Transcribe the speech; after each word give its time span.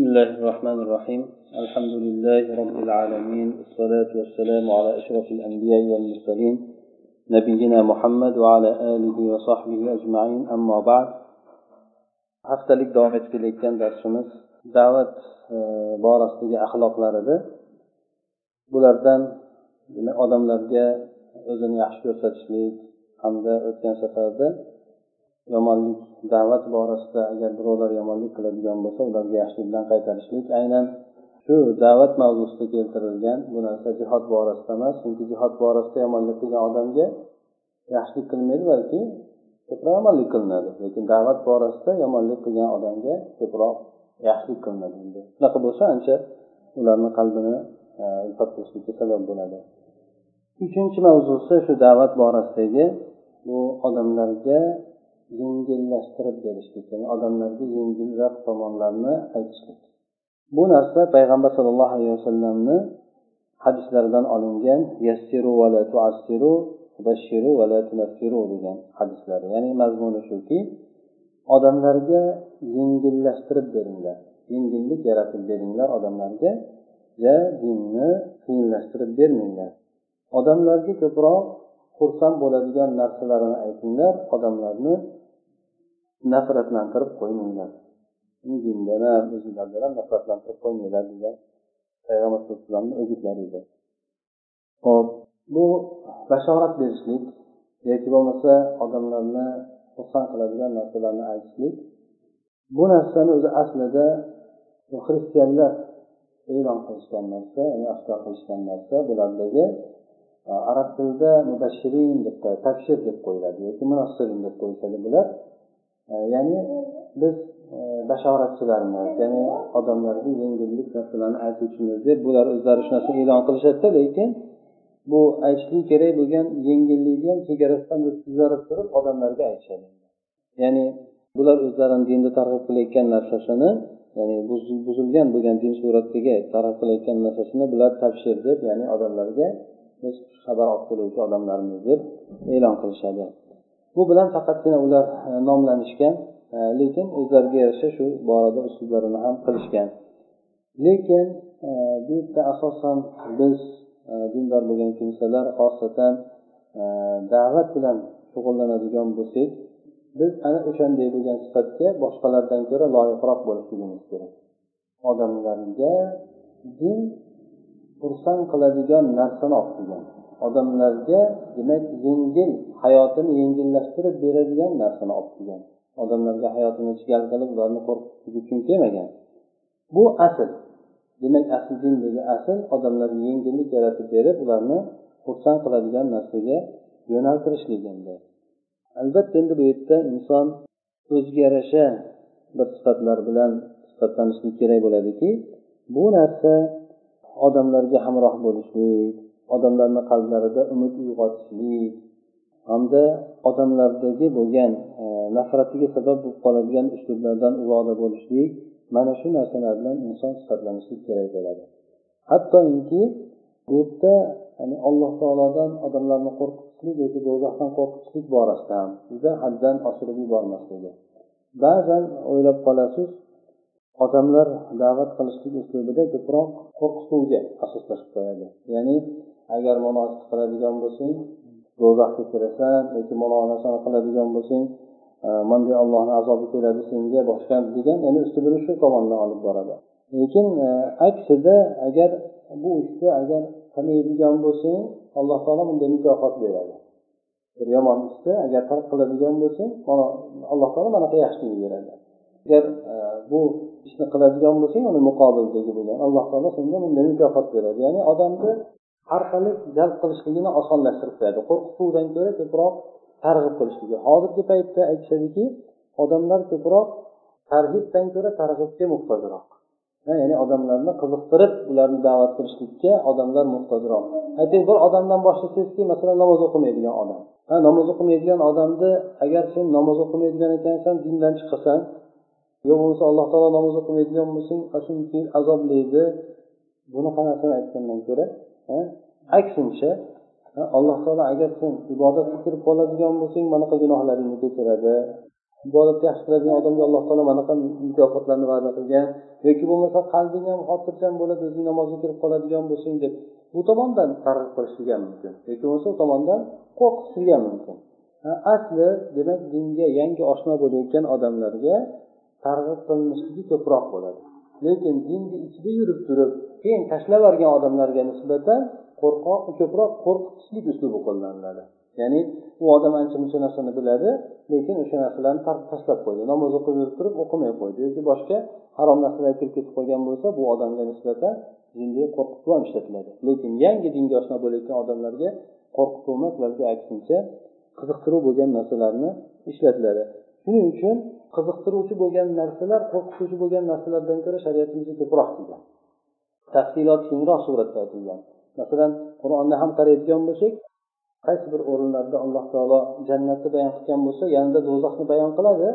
بسم 0.00 0.03
الله 0.03 0.29
الرحمن 0.39 0.79
الرحيم 0.85 1.21
الحمد 1.63 1.93
لله 2.05 2.43
رب 2.61 2.75
العالمين 2.83 3.47
والصلاة 3.57 4.11
والسلام 4.19 4.71
على 4.71 4.97
أشرف 4.99 5.31
الأنبياء 5.31 5.81
والمرسلين 5.91 6.55
نبينا 7.29 7.79
محمد 7.81 8.37
وعلى 8.37 8.71
آله 8.95 9.17
وصحبه 9.33 9.93
أجمعين 9.93 10.41
أما 10.49 10.79
بعد 10.79 11.07
haftalik 12.49 12.89
davom 12.95 13.13
etib 13.17 13.29
kelayotgan 13.33 13.75
darsimiz 13.83 14.27
da'vat 14.77 15.13
borasidagi 16.05 16.57
axloqlar 16.65 17.13
edi 17.21 17.35
bulardan 18.73 19.21
odamlarga 20.23 20.87
o'zini 21.51 21.77
yaxshi 21.83 22.01
ko'rsatishlik 22.05 22.75
hamda 23.23 23.53
o'tgan 23.69 23.95
safarda 24.01 24.47
yomonlik 25.53 25.99
da'vat 26.33 26.63
borasida 26.75 27.21
agar 27.33 27.51
birovlar 27.59 27.91
yomonlik 27.99 28.31
qiladigan 28.37 28.77
bo'lsa 28.85 29.01
ularga 29.09 29.35
yaxshilik 29.43 29.67
bilan 29.69 29.85
qaytarishlik 29.91 30.45
aynan 30.59 30.85
shu 31.45 31.55
da'vat 31.85 32.13
mavzusida 32.21 32.65
keltirilgan 32.73 33.39
bu 33.53 33.59
narsa 33.67 33.89
jihod 33.99 34.23
borasida 34.33 34.71
emas 34.79 34.95
chunki 35.03 35.23
jihod 35.31 35.53
borasida 35.63 35.99
yomonlik 36.05 36.37
qilgan 36.41 36.63
odamga 36.69 37.05
yaxshilik 37.95 38.27
qilmaydi 38.31 38.65
balki 38.73 38.99
ko'proq 39.69 39.93
yomonlik 39.97 40.29
qilinadi. 40.33 40.69
Lekin 40.83 41.03
da'vat 41.13 41.39
borasida 41.47 41.91
yomonlik 42.03 42.39
qilgan 42.45 42.69
odamga 42.77 43.15
ko'proq 43.39 43.75
yaxshilik 44.29 44.59
qilinadi 44.65 45.21
shunaqa 45.35 45.59
bo'lsa 45.65 45.83
ancha 45.93 46.15
ularni 46.79 47.09
qalbini 47.17 47.55
e, 48.01 48.05
ilhot 48.29 48.49
qilishlikka 48.55 48.93
sabab 48.99 49.21
bo'ladi. 49.29 49.57
Uchinchi 50.65 50.99
mavzusi 51.07 51.55
shu 51.65 51.73
da'vat 51.85 52.11
borasidagi 52.21 52.85
bu 53.47 53.59
odamlarga 53.87 54.59
yengillashtirib 55.39 56.37
berishlik 56.45 56.85
ya'ni 56.91 57.07
odamlarga 57.15 57.65
yengilroq 57.77 58.35
tomonlarni 58.45 59.13
aytishlik. 59.37 59.79
Bu 60.55 60.63
narsa 60.73 61.01
payg'ambar 61.15 61.51
sollallohu 61.57 61.93
alayhi 61.95 62.13
vasallamni 62.17 62.77
hadislaridan 63.65 64.25
olingan 64.35 64.81
yassiru 65.07 65.51
va 65.61 65.67
la 65.75 65.83
tuassiru 65.91 66.53
bashiru 67.05 67.51
va 67.59 67.65
la 67.71 67.79
degan 68.53 68.77
hadislari 68.99 69.47
ya'ni 69.53 69.71
mazmuni 69.81 70.21
shuki 70.29 70.59
odamlarga 71.55 72.21
yengillashtirib 72.77 73.67
beringlar 73.75 74.17
yengillik 74.53 75.01
yaratib 75.09 75.41
beringlar 75.49 75.87
odamlarga 75.97 76.51
ja 77.23 77.35
dinni 77.63 78.09
qiyinlashtirib 78.43 79.11
bermanglar. 79.19 79.71
Odamlarga 80.39 80.93
ko'proq 81.01 81.43
xursand 81.97 82.35
bo'ladigan 82.43 82.89
narsalarini 83.01 83.57
aytinglar 83.65 84.13
odamlarni 84.35 84.93
nafratlantirib 86.33 87.11
qo'ymanglar. 87.19 87.69
Dindan 88.63 89.01
ham 89.07 89.25
o'zinglardan 89.37 89.81
ham 89.85 89.93
nafratlantirib 89.99 90.59
qo'ymanglar 90.63 91.03
degan 91.13 91.35
payg'ambar 92.07 92.39
sallallohu 92.41 92.57
alayhi 92.57 92.67
vasallamni 92.67 92.93
o'gitlari 93.01 93.41
edi 93.47 93.61
ho'p 94.85 95.07
bu 95.53 95.65
bashorat 96.31 96.73
berishlik 96.81 97.23
yoki 97.89 98.09
bo'lmasa 98.13 98.53
odamlarni 98.83 99.47
xursand 99.95 100.27
qiladigan 100.31 100.71
narsalarni 100.79 101.25
aytishlik 101.33 101.75
bu 102.75 102.83
narsani 102.93 103.31
o'zi 103.37 103.49
aslida 103.61 104.05
xristianlar 105.05 105.71
e'lon 106.55 106.79
qilishgan 106.87 107.25
narsa 107.33 107.61
ya'ni 107.71 107.87
oshkor 107.93 108.17
qilishgan 108.25 108.61
narsa 108.69 108.95
bulardagi 109.09 109.65
e, 110.49 110.53
arab 110.71 110.89
tilida 110.95 111.31
mubashirin 111.51 112.17
deb 112.25 112.35
tabshir 112.65 112.97
deb 113.07 113.17
qo'yiladi 113.25 113.59
yoki 113.69 113.83
munassirin 113.91 114.39
deb 114.45 114.55
qo'yishadi 114.61 114.97
bular. 115.05 115.25
Ya'ni 116.33 116.57
biz 117.21 117.35
e, 117.75 117.79
bashoratchilarmiz 118.09 119.11
ya'ni 119.21 119.43
odamlarga 119.79 120.31
yengillik 120.41 120.87
narsalarni 120.97 121.39
aytuvchimiz 121.47 121.99
deb 122.07 122.19
bular 122.25 122.45
o'zlari 122.53 122.81
shu 122.85 122.91
narsani 122.95 123.19
e'lon 123.23 123.41
qilishadida 123.47 123.89
lekin 123.99 124.29
bu 125.11 125.21
aytishlik 125.47 125.85
kerak 125.91 126.11
bo'lgan 126.19 126.45
yengillikni 126.67 127.29
ham 127.31 127.39
chegarasidan 127.47 127.99
tuzarib 128.23 128.61
turib 128.69 128.87
odamlarga 128.99 129.43
aytishadi. 129.51 129.87
Ya'ni 130.63 130.85
bular 131.37 131.57
o'zlarini 131.67 132.05
dinda 132.11 132.29
targ'ib 132.37 132.63
qilayotgan 132.67 133.05
narsasini 133.15 133.69
ya'ni 134.19 134.35
buzilgan 134.87 135.27
bo'lgan 135.33 135.57
din 135.63 135.73
suratiga 135.81 136.35
targ'ib 136.53 136.77
qilayotgan 136.81 137.17
narsasini 137.25 137.65
bular 137.73 137.91
tabshir 138.01 138.37
deb 138.47 138.59
ya'ni 138.69 138.85
odamlarga 138.95 139.47
biz 140.01 140.15
xabar 140.43 140.67
olib 140.73 140.85
keluvchi 140.89 141.19
odamlarmiz 141.27 141.79
deb 141.89 141.99
e'lon 142.55 142.75
qilishadi. 142.81 143.25
Bu 143.95 144.01
bilan 144.09 144.27
faqatgina 144.35 144.77
ular 144.85 145.05
e, 145.29 145.31
nomlanishgan 145.49 146.15
e, 146.55 146.59
lekin 146.79 147.07
o'zlariga 147.19 147.57
yarasha 147.63 147.89
shu 147.97 148.05
borada 148.29 148.59
uslublarini 148.69 149.19
ham 149.25 149.35
qilishgan. 149.45 149.89
Lekin 150.85 151.25
e, 151.69 151.71
bu 152.05 152.11
yerda 152.19 152.41
asosan 152.53 152.97
biz 153.39 153.57
dindor 154.33 154.63
bo'lgan 154.69 154.91
kimsalar 154.99 155.45
xosatan 155.59 156.13
da'vat 157.33 157.67
bilan 157.75 157.97
shug'ullanadigan 158.33 159.07
bo'lsak 159.17 159.49
biz 160.19 160.33
ana 160.47 160.59
o'shanday 160.69 161.07
bo'lgan 161.15 161.37
sifatga 161.45 161.87
boshqalardan 162.03 162.61
ko'ra 162.69 162.87
loyiqroq 162.95 163.39
bo'lishligimiz 163.47 164.01
kerak. 164.11 164.31
Odamlarga 165.09 165.93
din 166.81 166.99
xursand 168.01 168.43
qiladigan 168.51 169.05
narsani 169.19 169.55
olib 169.61 169.73
kelgan 169.77 170.03
odamlarga 170.45 171.21
demak 171.55 171.83
yengil 172.05 172.51
hayotini 172.81 173.31
yengillashtirib 173.41 174.15
beradigan 174.23 174.71
narsani 174.81 175.13
olib 175.19 175.31
kelgan. 175.37 175.61
Odamlarga 176.03 176.47
hayotini 176.55 176.93
chigal 176.99 177.23
qilib 177.31 177.49
ularni 177.55 177.79
qo'rqitish 177.87 178.35
uchun 178.41 178.59
kelmagan. 178.67 179.07
Bu 179.95 180.03
asl. 180.27 180.49
Demak 181.21 181.45
asl 181.57 181.73
dindagi 181.83 182.21
asl 182.35 182.57
odamlarga 182.75 183.21
yengillik 183.29 183.69
yaratib 183.77 184.07
berib 184.15 184.37
ularni 184.43 184.79
xursand 185.25 185.59
qiladigan 185.63 186.05
narsaga 186.15 186.57
yo'naltirishlik 187.13 187.83
endi. 187.93 188.15
Albatta 189.01 189.35
endi 189.41 189.53
bu 189.59 189.63
yerda 189.69 189.97
inson 190.11 190.45
o'ziga 191.15 191.41
yarasha 191.47 191.85
bir 192.57 192.67
sifatlar 192.75 193.17
bilan 193.27 193.51
sifatlanishlik 193.89 194.53
kerak 194.61 194.79
bo'ladiki. 194.85 195.29
Bu 195.95 196.05
narsa 196.17 196.53
odamlarga 197.47 197.99
hamroh 198.05 198.35
bo'lishlik 198.45 199.15
odamlarni 199.55 200.01
qalblarida 200.11 200.61
umid 200.73 200.93
uyg'otishlik 201.03 201.93
hamda 202.69 203.03
odamlardagi 203.49 204.27
bo'lgan 204.37 204.71
e, 205.03 205.05
nafratiga 205.37 205.87
sabab 205.95 206.17
bo'lib 206.23 206.37
qoladigan 206.45 206.87
uslublardan 206.95 207.53
uzoqda 207.63 207.93
bo'lishlik 208.01 208.51
mana 208.95 209.13
shu 209.19 209.27
narsalar 209.37 209.73
bilan 209.79 209.97
inson 210.09 210.31
sifatlanishlik 210.39 211.01
kerak 211.07 211.27
bo'ladi. 211.35 211.63
Hattoki 212.31 213.03
bu 213.67 213.79
yerda 213.79 214.15
ya'ni 214.59 214.77
alloh 214.87 215.11
taolodan 215.21 215.71
odamlarni 215.87 216.31
qo'rqitishlik 216.39 216.95
yoki 217.03 217.19
do'zaxdan 217.27 217.69
qo'rqitishlik 217.77 218.25
borasida 218.35 218.73
ham 218.81 218.91
juda 219.11 219.31
haddan 219.43 219.75
oshirib 219.89 220.17
yubormasligi 220.23 220.91
ba'zan 221.63 222.03
o'ylab 222.31 222.57
qolasiz 222.67 223.09
odamlar 224.05 224.47
da'vat 224.83 225.11
qilishlik 225.17 225.53
uslubida 225.61 226.03
ko'proq 226.13 226.49
qo'rqituvga 226.79 227.39
asoslashib 227.65 228.09
qo'yadi. 228.15 228.47
Ya'ni 228.73 228.95
agar 229.57 229.75
munofiq 229.85 230.21
qiladigan 230.29 230.75
bo'lsang 230.83 231.13
do'zaxga 231.81 232.23
kirasan 232.31 232.81
yoki 232.97 233.15
malol 233.21 233.43
narsani 233.51 233.79
qiladigan 233.85 234.29
bo'lsang 234.35 234.63
e, 235.27 235.29
manday 235.51 235.75
allohni 235.83 236.13
azobi 236.19 236.45
keladi 236.53 236.81
senga 236.89 237.21
boshqa 237.31 237.55
degan 237.75 237.97
ya'ni 238.05 238.19
ustibini 238.25 238.59
shu 238.65 238.71
tomondan 238.83 239.19
olib 239.25 239.39
boradi. 239.47 239.75
Lekin 240.19 240.47
e, 240.67 240.69
aksida 241.07 241.55
agar 241.87 242.09
bu 242.63 242.71
ishni 242.85 243.09
agar 243.21 243.41
qilmaydigan 243.73 244.35
bo'lsang 244.45 244.79
alloh 245.19 245.39
taolo 245.45 245.63
bunga 245.69 245.87
mukofot 245.95 246.35
beradi. 246.43 246.75
Bir 247.57 247.67
yomon 247.75 247.99
ishni 248.11 248.33
agar 248.45 248.61
tark 248.69 248.85
qiladigan 248.91 249.35
bo'lsang 249.43 249.69
alloh 250.53 250.69
taolo 250.73 250.89
mana 250.95 251.07
yaxshilik 251.25 251.57
beradi. 251.63 251.93
Agar 252.45 252.63
e, 252.91 252.95
bu 253.31 253.39
ishni 253.87 254.05
qiladigan 254.13 254.55
bo'lsang 254.61 254.83
uni 254.91 255.01
muqobildagi 255.09 255.71
bo'lgan 255.77 255.97
alloh 256.05 256.25
taolo 256.31 256.49
senga 256.57 256.77
bunday 256.83 257.05
mukofot 257.11 257.47
beradi. 257.55 257.79
Ya'ni 257.85 258.01
odamni 258.11 258.51
har 259.09 259.23
qilib 259.31 259.57
jalb 259.77 259.95
qilishligini 260.01 260.51
osonlashtirib 260.61 261.15
qo'yadi. 261.19 261.39
Qo'rqituvdan 261.49 262.07
ko'ra 262.15 262.31
ko'proq 262.39 262.73
targ'ib 263.25 263.53
qilishligi. 263.59 263.97
Hozirgi 264.07 264.43
paytda 264.51 264.81
aytishadiki 264.91 265.45
odamlar 266.03 266.41
ko'proq 266.51 266.87
targ'ibdan 267.51 268.05
ko'ra 268.13 268.29
targ'ibga 268.41 268.85
muhtojroq. 268.93 269.47
Ya'ni 270.07 270.35
odamlarni 270.43 270.93
qiziqtirib 271.01 271.53
ularni 271.71 271.99
da'vat 272.07 272.31
qilishlikka 272.37 272.93
odamlar 273.11 273.45
muhtojroq. 273.55 274.05
Ayting 274.41 274.63
bir 274.69 274.77
odamdan 274.87 275.21
boshlasangizki 275.27 275.81
masalan 275.91 276.17
namoz 276.23 276.39
o'qimaydigan 276.47 276.95
odam. 277.03 277.21
Ha 277.49 277.55
namoz 277.67 277.87
o'qimaydigan 277.93 278.39
odamni 278.49 278.91
agar 279.25 279.43
sen 279.53 279.65
namoz 279.77 279.97
o'qimaydigan 280.05 280.51
ekansan 280.59 280.95
dindan 281.05 281.33
chiqasan 281.39 281.79
yo 282.67 282.73
bo'lmasa 282.79 283.03
alloh 283.11 283.25
taolo 283.31 283.49
namoz 283.57 283.75
o'qimaydigan 283.81 284.27
bo'lsang 284.35 284.61
shuniki 284.85 285.19
azoblaydi. 285.39 286.03
Bunaqa 286.93 287.21
narsani 287.29 287.53
aytgandan 287.59 287.99
ko'ra? 288.07 288.25
Aksincha 289.39 289.91
alloh 290.77 290.97
taolo 291.05 291.23
agar 291.33 291.49
sen 291.59 291.73
ibodatga 291.95 292.37
kirib 292.43 292.61
qoladigan 292.67 293.13
bo'lsang 293.21 293.45
manaqa 293.53 293.75
gunohlaringni 293.83 294.37
kechiradi 294.43 294.95
ibodatni 295.69 296.05
yaxshi 296.09 296.23
qiladigan 296.27 296.55
odamga 296.61 296.83
alloh 296.87 297.01
taolo 297.07 297.23
manaqa 297.31 297.53
mukofotlarni 297.87 298.45
va'da 298.51 298.69
qilgan 298.77 299.05
yoki 299.47 299.65
bo'lmasa 299.69 299.99
qalbing 300.13 300.45
ham 300.51 300.61
xotirjam 300.69 301.13
bo'ladi 301.21 301.43
o'zing 301.49 301.65
namozga 301.69 301.97
kirib 302.03 302.17
qoladigan 302.23 302.63
bo'lsang 302.71 302.95
deb 303.03 303.13
bu 303.53 303.61
tomondan 303.69 304.09
targ'ib 304.25 304.51
qilishligi 304.55 304.91
ham 304.95 305.03
mumkin. 305.07 305.33
Yoki 305.49 305.63
bo'lmasa 305.67 305.87
u 305.93 305.95
tomondan 306.01 306.39
qo'rqitishligi 306.79 307.31
ham 307.35 307.43
mumkin 307.49 307.77
asli 308.53 308.89
demak 309.17 309.41
dinga 309.53 309.87
yangi 309.99 310.23
oshno 310.33 310.53
bo'layotgan 310.63 311.05
odamlarga 311.15 311.75
targ'ib 312.45 312.79
qilinishligi 312.87 313.43
ko'proq 313.51 313.85
bo'ladi. 313.93 314.21
Lekin 314.65 314.95
dinni 315.09 315.37
ichida 315.47 315.71
yurib 315.79 315.99
turib 316.07 316.31
keyin 316.63 316.81
tashlab 316.91 317.21
yuborgan 317.21 317.51
odamlarga 317.57 318.01
nisbatan 318.11 318.61
qo'rqoq 319.01 319.41
ko'proq 319.59 319.91
qo'rqitishlik 320.05 320.65
uslubi 320.71 320.99
qo'llaniladi. 321.07 321.63
Ya'ni 322.01 322.19
u 322.63 322.65
odam 322.75 322.93
ancha 323.01 323.17
muncha 323.21 323.37
narsani 323.45 323.71
biladi 323.77 324.09
lekin 324.53 324.75
o'sha 324.83 324.97
narsalarni 325.05 325.41
tashlab 325.71 325.99
qo'ydi. 326.05 326.21
Namoz 326.31 326.51
o'qib 326.59 326.75
yurib 326.79 326.95
turib 326.99 327.13
o'qimay 327.23 327.51
qo'ydi. 327.61 327.79
Yoki 327.87 328.01
boshqa 328.09 328.37
harom 328.79 328.99
narsalarga 329.05 329.37
kirib 329.39 329.53
ketib 329.57 329.73
qolgan 329.77 330.01
bo'lsa 330.07 330.27
bu 330.37 330.43
odamga 330.53 330.83
nisbatan 330.91 331.33
dinga 331.79 332.05
qo'rqituv 332.15 332.49
ham 332.55 332.63
ishlatiladi. 332.67 333.11
Lekin 333.27 333.51
yangi 333.65 333.89
dinga 333.95 334.15
oshno 334.21 334.35
bo'layotgan 334.43 334.77
odamlarga 334.83 335.29
qo'rqituv 335.77 336.13
emas 336.19 336.35
balki 336.43 336.63
aksincha 336.73 337.17
qiziqtiruv 337.79 338.21
bo'lgan 338.27 338.49
narsalarni 338.57 339.09
ishlatiladi. 339.51 340.03
Shuning 340.43 340.65
uchun 340.73 340.95
qiziqtiruvchi 341.35 341.95
bo'lgan 342.01 342.27
narsalar 342.39 342.81
qo'rqituvchi 342.93 343.37
bo'lgan 343.41 343.63
narsalardan 343.71 344.19
ko'ra 344.25 344.39
shariatimizda 344.45 344.93
ko'proq 345.01 345.29
kelgan. 345.37 345.61
Tafsilot 346.53 347.01
kengroq 347.09 347.41
suratda 347.47 347.77
aytilgan 347.85 348.19
masalan 348.59 348.91
qur'onni 349.21 349.55
ham 349.61 349.71
qaraydigan 349.79 350.21
bo'lsak 350.29 350.53
qaysi 351.25 351.47
bir 351.53 351.61
o'rinlarda 351.71 352.17
alloh 352.25 352.45
taolo 352.53 352.79
jannatni 353.09 353.49
bayon 353.55 353.71
qilgan 353.77 354.01
bo'lsa 354.07 354.23
yanida 354.35 354.59
do'zaxni 354.69 355.05
bayon 355.11 355.31
qiladi. 355.37 355.67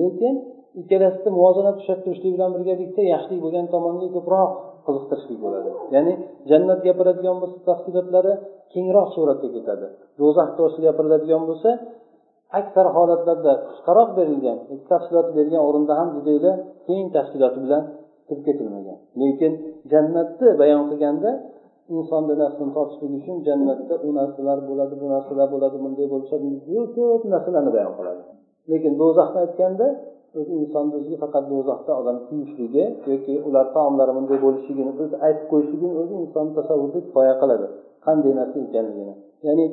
Lekin 0.00 0.34
ikkalasida 0.80 1.30
muvozanat 1.38 1.76
ushlab 1.80 2.00
turishlik 2.04 2.32
bilan 2.36 2.50
birgalikda 2.56 3.02
yaxshilik 3.14 3.40
bo'lgan 3.44 3.66
tomonga 3.74 4.08
ko'proq 4.16 4.50
qiziqtirishlik 4.86 5.38
bo'ladi. 5.44 5.70
Ya'ni 5.94 6.12
jannat 6.50 6.80
gapiradigan 6.86 7.36
bo'lsa 7.42 7.58
tafsilotlari 7.68 8.32
kengroq 8.72 9.08
suratga 9.16 9.48
ketadi. 9.56 9.86
Do'zax 10.20 10.48
to'g'risida 10.56 10.84
gapiriladigan 10.88 11.42
bo'lsa 11.50 11.70
aksar 12.58 12.86
holatlarda 12.96 13.52
qisqaroq 13.68 14.10
berilgan 14.18 14.58
tafsilot 14.90 15.28
berilgan 15.36 15.62
o'rinda 15.68 15.92
ham 16.00 16.08
judayla 16.16 16.52
keng 16.86 17.06
tafsiloti 17.16 17.58
bilan 17.64 17.82
kirib 18.28 18.42
ketilmagan. 18.48 18.98
Lekin 19.20 19.52
jannatni 19.92 20.48
bayon 20.60 20.82
qilganda 20.90 21.30
insonni 21.96 22.34
nafsini 22.42 22.70
tortishlik 22.76 23.12
uchun 23.18 23.36
jannatda 23.48 23.94
u 24.06 24.08
narsalar 24.18 24.58
bo'ladi 24.68 24.94
bu 25.00 25.06
narsalar 25.14 25.48
bo'ladi 25.54 25.76
bunday 25.84 26.06
bo'lishadi 26.12 26.46
ko'p 26.96 27.22
narsalarni 27.34 27.70
bayon 27.76 27.92
qiladi. 27.98 28.22
Lekin 28.70 28.92
do'zaxni 29.00 29.38
aytganda 29.44 29.86
insonni 30.58 30.92
o'ziga 30.98 31.18
faqat 31.24 31.44
do'zaxda 31.52 31.92
odam 32.00 32.16
kuyishligi 32.26 32.84
yoki 33.10 33.34
ular 33.48 33.66
taomlari 33.76 34.12
bunday 34.16 34.38
bo'lishligini 34.44 34.92
o'zi 35.02 35.16
aytib 35.26 35.46
qo'yishligini 35.52 35.94
o'zi 36.02 36.14
insonni 36.22 36.52
tasavvurida 36.58 37.00
kifoya 37.06 37.34
qiladi. 37.42 37.66
Qanday 38.06 38.32
narsa 38.40 38.56
ekanligini. 38.66 39.14
Ya'ni 39.46 39.64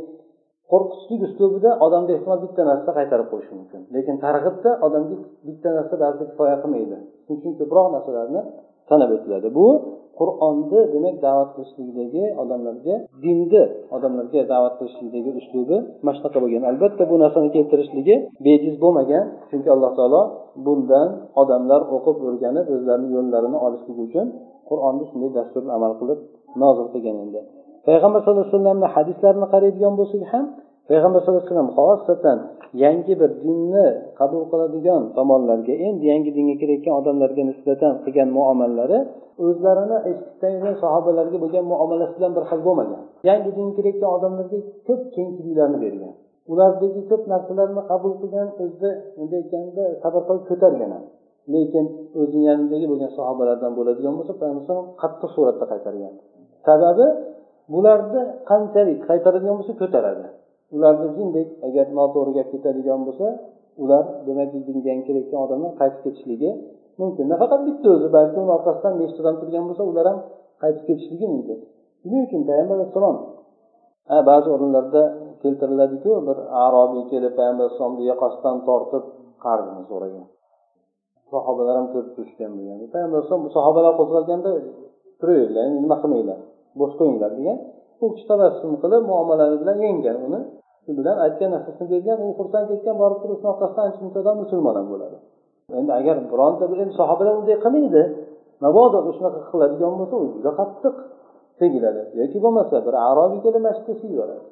qo'rqitishlik 0.71 1.21
uslubida 1.27 1.69
odamga 1.85 2.11
ehtimol 2.17 2.39
bitta 2.45 2.61
narsa 2.71 2.89
qaytarib 2.97 3.27
qo'yishi 3.31 3.53
mumkin. 3.59 3.81
Lekin 3.95 4.15
targ'ibda 4.25 4.71
odamga 4.85 5.15
bitta 5.47 5.69
narsa 5.77 5.95
ba'zida 6.03 6.23
kifoya 6.31 6.55
qilmaydi. 6.63 6.97
Shuning 7.25 7.39
uchun 7.39 7.53
ko'proq 7.59 7.87
narsalarni 7.95 8.41
sanab 8.89 9.09
o'tiladi. 9.15 9.47
Bu 9.57 9.67
qur'onni 10.19 10.81
demak 10.93 11.15
da'vat 11.25 11.49
qilishlikdagi 11.55 12.23
odamlarga 12.41 12.95
dinni 13.23 13.63
odamlarga 13.95 14.41
da'vat 14.53 14.73
qilishlikdagi 14.79 15.29
uslubi 15.39 15.77
mana 16.05 16.15
shunaqa 16.17 16.39
bo'lgan. 16.43 16.63
Albatta 16.71 17.03
bu 17.11 17.15
narsani 17.23 17.49
keltirishligi 17.55 18.15
bejiz 18.47 18.75
bo'lmagan 18.83 19.23
chunki 19.49 19.69
alloh 19.75 19.91
taolo 19.99 20.21
bundan 20.65 21.07
odamlar 21.41 21.81
o'qib 21.95 22.17
o'rganib 22.27 22.65
o'zlarini 22.75 23.09
yo'llarini 23.15 23.57
olishligi 23.65 24.01
uchun 24.09 24.27
qur'onni 24.69 25.03
shunday 25.09 25.31
dastur 25.37 25.63
amal 25.77 25.91
qilib 25.99 26.19
nozil 26.61 26.87
qilgan 26.93 27.17
endi 27.25 27.41
payg'ambar 27.87 28.19
sallallohu 28.21 28.45
alayhi 28.45 28.55
vasallamni 28.55 28.87
hadislarini 28.95 29.47
qaraydigan 29.53 29.93
bo'lsak 29.99 30.23
ham 30.31 30.45
payg'ambar 30.89 31.19
sallallohu 31.21 31.43
alayhi 31.43 31.53
vasallam 31.53 31.71
xosatan 31.77 32.37
yangi 32.83 33.13
bir 33.21 33.31
dinni 33.43 33.87
qabul 34.19 34.43
qiladigan 34.51 35.01
tomonlarga 35.17 35.73
endi 35.87 36.03
yangi 36.11 36.31
dinga 36.37 36.55
kirayotgan 36.61 36.93
odamlarga 37.01 37.43
nisbatan 37.51 37.93
qilgan 38.05 38.29
muomalalari 38.37 38.99
o'zlarini 39.45 39.97
eshitgan 40.09 40.75
sahobalarga 40.83 41.37
bo'lgan 41.43 41.65
muomalasi 41.71 42.13
bilan 42.17 42.31
bir 42.37 42.43
xil 42.49 42.59
bo'lmagan. 42.67 43.01
Yangi 43.29 43.49
dinga 43.57 43.73
kirayotgan 43.77 44.11
odamlarga 44.17 44.57
ko'p 44.87 45.01
kengchiliklarni 45.15 45.77
bergan. 45.85 46.13
Ulardagi 46.51 47.01
ko'p 47.11 47.23
narsalarni 47.33 47.81
qabul 47.91 48.13
qilgan 48.21 48.47
o'zida 48.63 48.89
bunday 49.17 49.39
aytganda 49.43 49.83
sabr 50.03 50.21
qilib 50.27 50.45
ko'targan 50.49 50.91
lekin 51.53 51.85
o'zini 52.19 52.43
yonidagi 52.49 52.85
bo'lgan 52.91 53.11
sahobalardan 53.17 53.71
bo'ladigan 53.77 54.13
bo'lsa 54.17 54.33
payg'ambar 54.41 54.77
qattiq 55.01 55.29
suratda 55.35 55.65
qaytargan. 55.71 56.13
Sababi 56.67 57.05
bularni 57.73 58.21
qanchalik 58.49 58.99
qaytaradigan 59.09 59.55
bo'lsa 59.59 59.73
ko'taradi. 59.81 60.25
Ularni 60.75 61.07
jindek 61.17 61.47
agar 61.67 61.85
noto'g'ri 61.99 62.31
gap 62.37 62.47
ketadigan 62.53 62.99
bo'lsa 63.07 63.27
ular 63.83 64.03
demak 64.27 64.49
dinga 64.67 64.93
kelayotgan 65.07 65.39
odamlar 65.45 65.71
qaytib 65.81 66.01
ketishligi 66.05 66.51
mumkin. 67.01 67.25
Nafaqat 67.33 67.61
bitta 67.67 67.87
o'zi 67.95 68.07
balki 68.17 68.37
uni 68.43 68.51
orqasidan 68.57 68.93
nechta 69.01 69.19
odam 69.23 69.35
turgan 69.41 69.63
bo'lsa 69.69 69.83
ular 69.91 70.05
ham 70.11 70.19
qaytib 70.61 70.83
ketishligi 70.89 71.25
mumkin. 71.33 71.57
Shuning 72.01 72.21
uchun 72.27 72.41
payg'ambar 72.49 72.75
alayhissalom 72.77 73.17
ba'zi 74.29 74.47
o'rinlarda 74.55 75.03
keltiriladiku 75.41 76.11
bir 76.27 76.37
arobiy 76.65 77.03
kelib 77.11 77.33
payg'ambar 77.39 77.63
alayhissalomni 77.65 78.03
yoqasidan 78.11 78.57
tortib 78.67 79.03
qarzini 79.45 79.83
so'ragan. 79.91 80.25
Sahobalar 81.31 81.75
ham 81.79 81.87
ko'rib 81.93 82.11
turishgan 82.15 82.51
bo'lgan. 82.57 82.77
Payg'ambar 82.93 83.17
alayhisalom 83.17 83.43
sahobalar 83.57 83.93
qo'zg'alganda 83.99 84.51
turaveringlar 85.19 85.65
nima 85.83 85.97
qilmanglar? 86.03 86.39
Bo'sh 86.81 86.95
qo'yinglar 86.99 87.31
degan. 87.39 87.57
U 88.03 88.05
kishi 88.13 88.25
tabassum 88.31 88.71
qilib 88.83 89.03
muomalani 89.11 89.57
bilan 89.61 89.77
yenggan 89.85 90.17
uni. 90.25 90.39
Shu 90.83 90.91
bilan 90.99 91.17
aytgan 91.25 91.49
narsasini 91.55 91.87
bergan 91.93 92.17
u 92.25 92.27
xursand 92.39 92.65
ketgan 92.71 92.95
borib 93.01 93.19
turib 93.23 93.37
shuni 93.39 93.49
orqasidan 93.53 93.83
ancha 93.87 93.99
muncha 94.03 94.19
odam 94.23 94.35
musulmon 94.43 94.75
ham 94.79 94.87
bo'ladi. 94.93 95.17
Endi 95.79 95.91
agar 95.99 96.15
bironta 96.31 96.63
endi 96.83 96.93
sahobalar 96.99 97.33
unday 97.41 97.57
qilmaydi. 97.65 98.03
Mabodo 98.63 98.97
shunaqa 99.17 99.39
qiladigan 99.51 99.93
bo'lsa 99.99 100.15
u 100.23 100.25
juda 100.35 100.51
qattiq 100.59 100.95
tegiladi. 101.59 102.01
Yoki 102.19 102.37
bo'lmasa 102.43 102.75
bir 102.85 102.93
arobiy 103.09 103.39
kelib 103.45 103.61
masjidda 103.67 103.93
siyib 103.99 104.13
yuboradi 104.15 104.47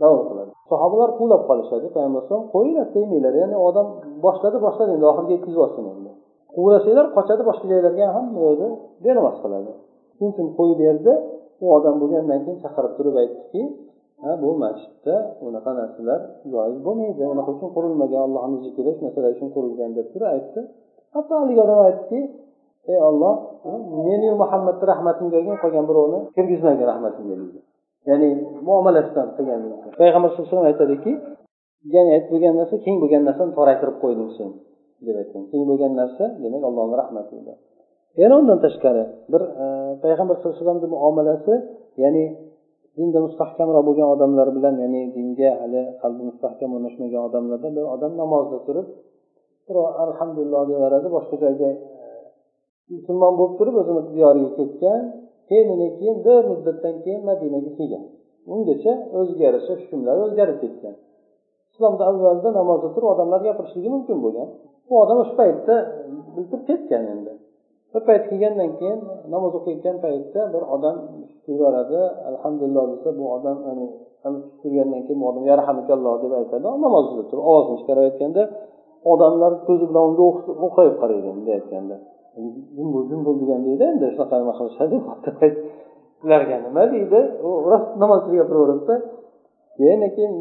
qiladi. 0.00 0.50
Sahobalar 0.70 1.10
quvlab 1.18 1.42
qolishadi. 1.48 1.86
Payg'ambar 1.94 2.20
alayhisalom 2.20 2.46
qo'yinglar 2.54 2.86
tegmanglar. 2.94 3.32
Ya'ni 3.42 3.56
odam 3.68 3.86
boshladi 4.24 4.58
boshladi 4.66 4.90
endi 4.96 5.06
oxiriga 5.12 5.32
yetkazib 5.36 5.60
olsin 5.66 5.84
endi. 5.92 6.10
Quvlasanglar 6.56 7.06
qochadi 7.16 7.42
boshqa 7.48 7.66
joylarga 7.72 8.06
ham 8.16 8.26
yo'lda 8.44 8.66
beramas 9.04 9.36
qiladi. 9.44 9.72
Shuning 10.16 10.32
uchun 10.34 10.46
qo'yib 10.58 10.78
berdi. 10.84 11.12
U 11.62 11.64
odam 11.76 11.94
bo'lgandan 12.02 12.38
keyin 12.44 12.58
chaqirib 12.64 12.92
turib 12.98 13.14
aytdiki 13.22 13.62
ha 14.22 14.30
bu 14.42 14.50
masjidda 14.64 15.14
unaqa 15.46 15.70
narsalar 15.80 16.20
joiz 16.52 16.78
bo'lmaydi 16.86 17.22
unaqa 17.34 17.50
uchun 17.56 17.70
qurilmagan 17.76 18.20
allohni 18.26 18.56
zikri 18.64 18.90
shu 18.96 19.02
narsalar 19.06 19.30
uchun 19.36 19.48
qurilgan 19.54 19.90
deb 19.98 20.06
turib 20.12 20.28
aytdi. 20.36 20.60
Hatto 21.14 21.32
haligi 21.40 21.60
odam 21.66 21.80
aytdiki 21.88 22.20
ey 22.92 22.98
olloh 23.08 23.34
meni 24.06 24.28
muhammadni 24.42 24.84
rahmatimga 24.92 25.36
olgin 25.40 25.56
qolgan 25.62 25.84
birovni 25.90 26.18
kirgizmagin 26.36 26.86
rahmatimga 26.92 27.34
deydi 27.40 27.60
ya'ni 28.08 28.28
muomalasidan 28.68 29.28
qilgan 29.36 29.60
payg'ambar 30.00 30.28
sallallohu 30.30 30.48
alayhi 30.48 30.56
vasallam 30.56 30.70
aytadiki 30.72 31.12
ya'ni 31.94 32.10
aytib 32.16 32.30
bo'lgan 32.34 32.54
narsa 32.60 32.76
keng 32.84 32.96
bo'lgan 33.02 33.22
narsani 33.28 33.52
toraytirib 33.58 33.96
qo'yding 34.02 34.30
sen 34.36 34.50
deb 35.06 35.16
aytgan. 35.22 35.42
Keng 35.50 35.62
bo'lgan 35.70 35.92
narsa 36.00 36.24
demak 36.42 36.62
allohni 36.68 36.94
rahmati 37.02 37.32
yana 38.22 38.34
undan 38.40 38.58
tashqari 38.64 39.04
bir 39.32 39.42
e, 39.62 39.64
payg'ambar 40.02 40.34
sallallohu 40.36 40.54
alayhi 40.54 40.66
vasallamni 40.66 40.88
muomalasi 40.96 41.54
ya'ni 42.02 42.24
dinda 42.98 43.18
mustahkamroq 43.26 43.82
bo'lgan 43.88 44.08
odamlar 44.14 44.48
bilan 44.56 44.74
ya'ni 44.82 45.02
dinga 45.16 45.50
hali 45.60 45.80
qalbi 46.02 46.22
mustahkam 46.30 46.70
o'rnashmagan 46.76 47.22
odamlardan 47.28 47.72
bir 47.76 47.84
odam 47.94 48.12
namozda 48.22 48.58
turib 48.66 48.86
birov 49.66 49.86
alhamdulillah 50.04 50.62
deyaveradi 50.70 51.08
boshqa 51.16 51.36
joyga 51.44 51.70
e, 51.72 52.04
musulmon 52.94 53.32
bo'lib 53.38 53.54
turib 53.60 53.74
o'zini 53.80 54.02
diyoriga 54.14 54.50
ketgan 54.58 55.02
keyin 55.48 55.68
keyin 55.98 56.16
bir 56.26 56.42
muddatdan 56.50 56.94
keyin 57.04 57.22
madinaga 57.30 57.70
kelgan. 57.78 58.04
Ungacha 58.54 58.92
o'ziga 59.18 59.42
yarasha 59.48 59.72
hukmlari 59.80 60.20
o'zgarib 60.26 60.58
ketgan. 60.62 60.94
Islomda 61.72 62.02
avvalda 62.10 62.48
namozda 62.60 62.88
turib 62.94 63.08
odamlar 63.14 63.40
gapirishligi 63.48 63.90
mumkin 63.96 64.16
bo'lgan. 64.24 64.48
Bu 64.88 64.94
odam 65.02 65.18
o'sha 65.22 65.34
paytda 65.40 65.74
e, 65.82 66.10
bildirib 66.34 66.62
ketgan 66.70 67.04
endi. 67.14 67.32
Bir 67.92 68.02
payt 68.08 68.22
kelgandan 68.30 68.70
keyin 68.78 69.00
namoz 69.34 69.52
o'qiyotgan 69.58 69.96
paytda 70.04 70.40
bir 70.54 70.62
odam 70.74 70.96
turaveradi 71.44 72.00
alhamdulillah 72.30 72.84
desa 72.92 73.08
bu 73.18 73.24
odam 73.36 73.56
turgandan 74.60 75.02
keyin 75.06 75.18
bu 75.22 75.26
odam 75.30 75.44
yarhamikalloh 75.52 76.14
deb 76.22 76.32
aytadi. 76.40 76.66
Namozda 76.84 77.22
turib 77.30 77.44
ovozini 77.50 77.76
chiqarib 77.80 78.02
aytganda 78.08 78.42
odamlar 79.12 79.52
ko'zi 79.66 79.84
bilan 79.90 80.04
unga 80.08 80.24
o'qrayib 80.66 80.96
qaraydi 81.02 81.28
bunday 81.36 81.54
aytganda. 81.60 81.96
Jim 82.76 82.88
bo'l 82.94 83.04
jim 83.10 83.20
bo'l 83.26 83.36
degan 83.42 83.60
deydi 83.66 83.84
endi 83.92 84.06
shunaqa 84.14 84.34
nima 84.42 84.54
qilishadi 84.58 84.96
ularga 86.24 86.56
nima 86.66 86.82
deydi? 86.94 87.20
U 87.46 87.48
rost 87.72 87.88
namoz 88.02 88.20
gapiraveradida 88.32 88.94
keyin 89.76 90.00
keyin 90.16 90.34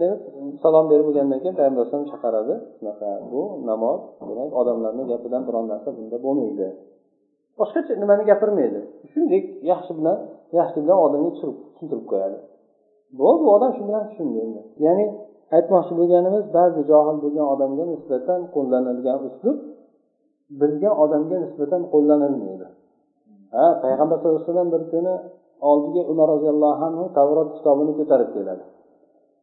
salom 0.64 0.86
berib 0.92 1.06
bo'lgandan 1.08 1.40
keyin 1.44 1.56
payg'ambar 1.60 1.80
alayhisalom 1.82 2.08
chaqiradi. 2.12 2.54
Shunaqa 2.78 3.10
bu 3.32 3.42
namoz 3.70 4.00
demak 4.30 4.52
odamlarni 4.62 5.04
gapidan 5.12 5.42
biron 5.48 5.66
narsa 5.72 5.90
bunda 5.98 6.18
bo'lmaydi. 6.26 6.68
Boshqacha 7.60 7.94
nimani 8.04 8.24
gapirmaydi. 8.32 8.80
Shunday 9.12 9.42
yaxshi 9.72 9.92
bilan 10.00 10.18
yaxshi 10.60 10.78
bilan 10.84 10.98
odamga 11.06 11.30
tushuntirib 11.36 12.06
qo'yadi. 12.12 12.38
Bo'ldi 13.20 13.42
bu 13.46 13.50
odam 13.58 13.72
shu 13.78 13.82
bilan 13.88 14.04
tushundi 14.10 14.38
endi. 14.46 14.62
Ya'ni 14.86 15.06
aytmoqchi 15.58 15.94
bo'lganimiz 16.00 16.44
ba'zi 16.58 16.82
johil 16.92 17.18
bo'lgan 17.24 17.48
odamga 17.54 17.84
nisbatan 17.94 18.40
qo'llanilgan 18.56 19.18
uslub 19.28 19.58
bilgan 20.62 20.94
odamga 21.04 21.38
nisbatan 21.46 21.82
qo'llanilmaydi. 21.94 22.68
Ha 23.56 23.66
payg'ambar 23.84 24.16
sallallohu 24.18 24.42
alayhi 24.42 24.52
vasallam 24.52 24.70
bir 24.76 24.84
kuni 24.92 25.14
oldiga 25.70 26.02
umar 26.12 26.28
roziyallohu 26.34 26.82
anhu 26.90 27.06
tavrot 27.18 27.50
kitobini 27.58 27.94
ko'tarib 28.00 28.30
keladi. 28.36 28.64